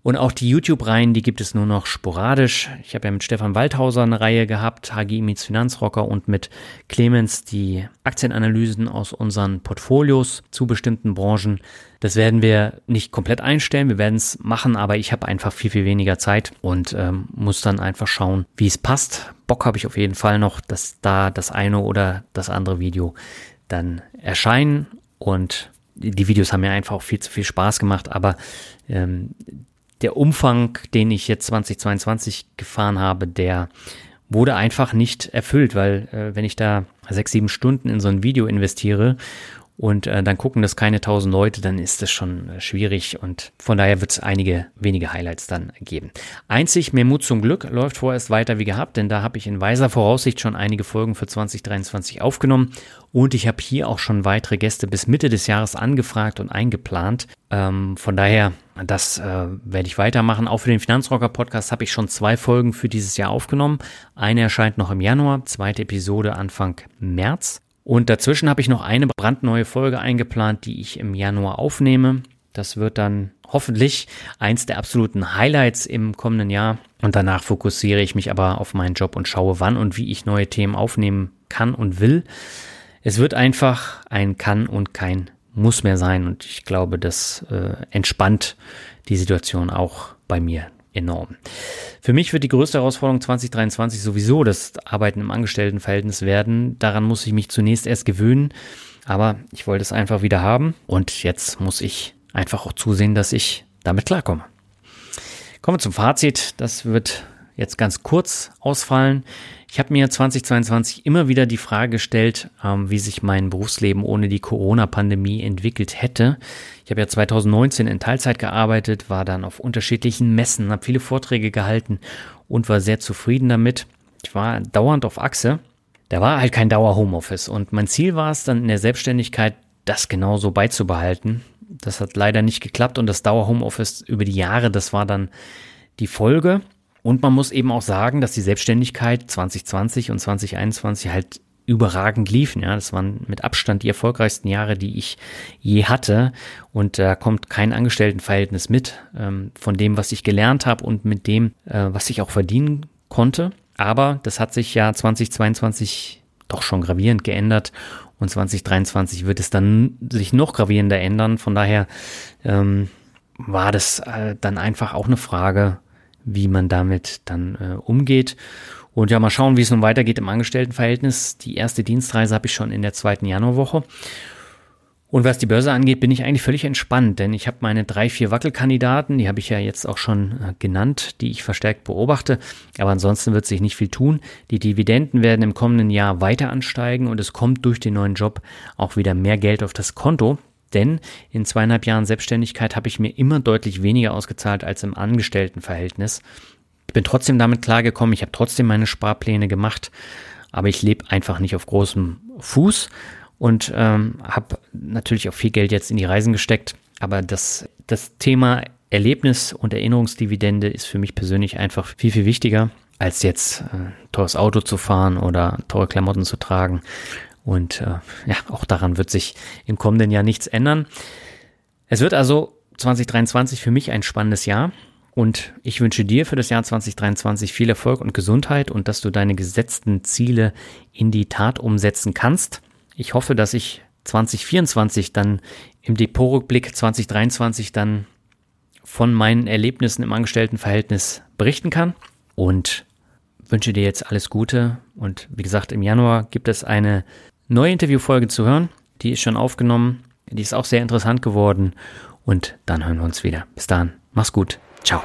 [0.02, 2.70] Und auch die YouTube-Reihen, die gibt es nur noch sporadisch.
[2.82, 6.50] Ich habe ja mit Stefan Waldhauser eine Reihe gehabt, HGI meets Finanzrocker und mit
[6.88, 11.60] Clemens die Aktienanalysen aus unseren Portfolios zu bestimmten Branchen.
[12.00, 15.70] Das werden wir nicht komplett einstellen, wir werden es machen, aber ich habe einfach viel,
[15.70, 19.34] viel weniger Zeit und ähm, muss dann einfach schauen, wie es passt.
[19.48, 23.14] Bock habe ich auf jeden Fall noch, dass da das eine oder das andere Video
[23.66, 24.86] dann erscheinen
[25.18, 28.36] und die Videos haben mir einfach auch viel zu viel Spaß gemacht, aber
[28.88, 29.34] ähm,
[30.02, 33.68] der Umfang, den ich jetzt 2022 gefahren habe, der
[34.28, 38.22] wurde einfach nicht erfüllt, weil äh, wenn ich da sechs, sieben Stunden in so ein
[38.22, 39.16] Video investiere
[39.78, 43.52] und äh, dann gucken das keine tausend Leute, dann ist das schon äh, schwierig und
[43.58, 46.10] von daher wird es einige wenige Highlights dann geben.
[46.48, 49.60] Einzig, mehr Mut zum Glück läuft vorerst weiter wie gehabt, denn da habe ich in
[49.60, 52.72] weiser Voraussicht schon einige Folgen für 2023 aufgenommen
[53.12, 57.28] und ich habe hier auch schon weitere Gäste bis Mitte des Jahres angefragt und eingeplant.
[57.50, 58.52] Ähm, von daher,
[58.84, 60.48] das äh, werde ich weitermachen.
[60.48, 63.78] Auch für den Finanzrocker Podcast habe ich schon zwei Folgen für dieses Jahr aufgenommen.
[64.16, 67.62] Eine erscheint noch im Januar, zweite Episode Anfang März.
[67.88, 72.22] Und dazwischen habe ich noch eine brandneue Folge eingeplant, die ich im Januar aufnehme.
[72.52, 74.08] Das wird dann hoffentlich
[74.38, 76.76] eins der absoluten Highlights im kommenden Jahr.
[77.00, 80.26] Und danach fokussiere ich mich aber auf meinen Job und schaue, wann und wie ich
[80.26, 82.24] neue Themen aufnehmen kann und will.
[83.04, 86.26] Es wird einfach ein kann und kein muss mehr sein.
[86.26, 88.58] Und ich glaube, das äh, entspannt
[89.08, 91.36] die Situation auch bei mir enorm.
[92.00, 96.78] Für mich wird die größte Herausforderung 2023 sowieso das Arbeiten im Angestelltenverhältnis werden.
[96.78, 98.52] Daran muss ich mich zunächst erst gewöhnen.
[99.04, 100.74] Aber ich wollte es einfach wieder haben.
[100.86, 104.44] Und jetzt muss ich einfach auch zusehen, dass ich damit klarkomme.
[105.62, 106.54] Kommen wir zum Fazit.
[106.58, 107.24] Das wird
[107.58, 109.24] jetzt ganz kurz ausfallen.
[109.70, 114.28] Ich habe mir 2022 immer wieder die Frage gestellt, ähm, wie sich mein Berufsleben ohne
[114.28, 116.38] die Corona-Pandemie entwickelt hätte.
[116.84, 121.50] Ich habe ja 2019 in Teilzeit gearbeitet, war dann auf unterschiedlichen Messen, habe viele Vorträge
[121.50, 121.98] gehalten
[122.48, 123.86] und war sehr zufrieden damit.
[124.24, 125.58] Ich war dauernd auf Achse.
[126.08, 129.54] Da war halt kein Dauer-Homeoffice und mein Ziel war es dann in der Selbstständigkeit,
[129.84, 131.42] das genauso beizubehalten.
[131.60, 135.28] Das hat leider nicht geklappt und das Dauer-Homeoffice über die Jahre, das war dann
[136.00, 136.62] die Folge.
[137.08, 142.60] Und man muss eben auch sagen, dass die Selbstständigkeit 2020 und 2021 halt überragend liefen.
[142.60, 145.16] Ja, das waren mit Abstand die erfolgreichsten Jahre, die ich
[145.58, 146.34] je hatte.
[146.70, 151.26] Und da kommt kein Angestelltenverhältnis mit ähm, von dem, was ich gelernt habe und mit
[151.26, 153.52] dem, äh, was ich auch verdienen konnte.
[153.78, 157.72] Aber das hat sich ja 2022 doch schon gravierend geändert
[158.18, 161.38] und 2023 wird es dann sich noch gravierender ändern.
[161.38, 161.86] Von daher
[162.44, 162.90] ähm,
[163.38, 165.78] war das äh, dann einfach auch eine Frage
[166.24, 168.36] wie man damit dann äh, umgeht.
[168.94, 171.38] Und ja, mal schauen, wie es nun weitergeht im Angestelltenverhältnis.
[171.38, 173.84] Die erste Dienstreise habe ich schon in der zweiten Januarwoche.
[175.10, 178.10] Und was die Börse angeht, bin ich eigentlich völlig entspannt, denn ich habe meine drei,
[178.10, 182.38] vier Wackelkandidaten, die habe ich ja jetzt auch schon äh, genannt, die ich verstärkt beobachte.
[182.78, 184.20] Aber ansonsten wird sich nicht viel tun.
[184.50, 188.42] Die Dividenden werden im kommenden Jahr weiter ansteigen und es kommt durch den neuen Job
[188.76, 190.36] auch wieder mehr Geld auf das Konto.
[190.74, 191.00] Denn
[191.30, 196.22] in zweieinhalb Jahren Selbstständigkeit habe ich mir immer deutlich weniger ausgezahlt als im Angestelltenverhältnis.
[196.86, 199.90] Ich bin trotzdem damit klargekommen, ich habe trotzdem meine Sparpläne gemacht,
[200.52, 202.88] aber ich lebe einfach nicht auf großem Fuß
[203.38, 206.74] und ähm, habe natürlich auch viel Geld jetzt in die Reisen gesteckt.
[207.00, 212.70] Aber das, das Thema Erlebnis und Erinnerungsdividende ist für mich persönlich einfach viel, viel wichtiger,
[212.98, 216.80] als jetzt äh, teures Auto zu fahren oder teure Klamotten zu tragen.
[217.48, 219.34] Und äh, ja, auch daran wird sich
[219.64, 220.86] im kommenden Jahr nichts ändern.
[221.86, 224.70] Es wird also 2023 für mich ein spannendes Jahr.
[225.12, 229.08] Und ich wünsche dir für das Jahr 2023 viel Erfolg und Gesundheit und dass du
[229.08, 230.52] deine gesetzten Ziele
[230.92, 232.60] in die Tat umsetzen kannst.
[232.94, 235.40] Ich hoffe, dass ich 2024 dann
[235.80, 238.04] im Depotrückblick 2023 dann
[238.84, 241.94] von meinen Erlebnissen im Angestelltenverhältnis berichten kann
[242.34, 242.84] und
[243.48, 244.76] wünsche dir jetzt alles Gute.
[244.94, 247.04] Und wie gesagt, im Januar gibt es eine
[247.48, 248.68] neue Interviewfolge zu hören.
[249.02, 250.04] Die ist schon aufgenommen.
[250.30, 251.74] Die ist auch sehr interessant geworden.
[252.24, 253.46] Und dann hören wir uns wieder.
[253.54, 253.94] Bis dann.
[254.12, 254.58] Mach's gut.
[254.84, 255.02] Ciao.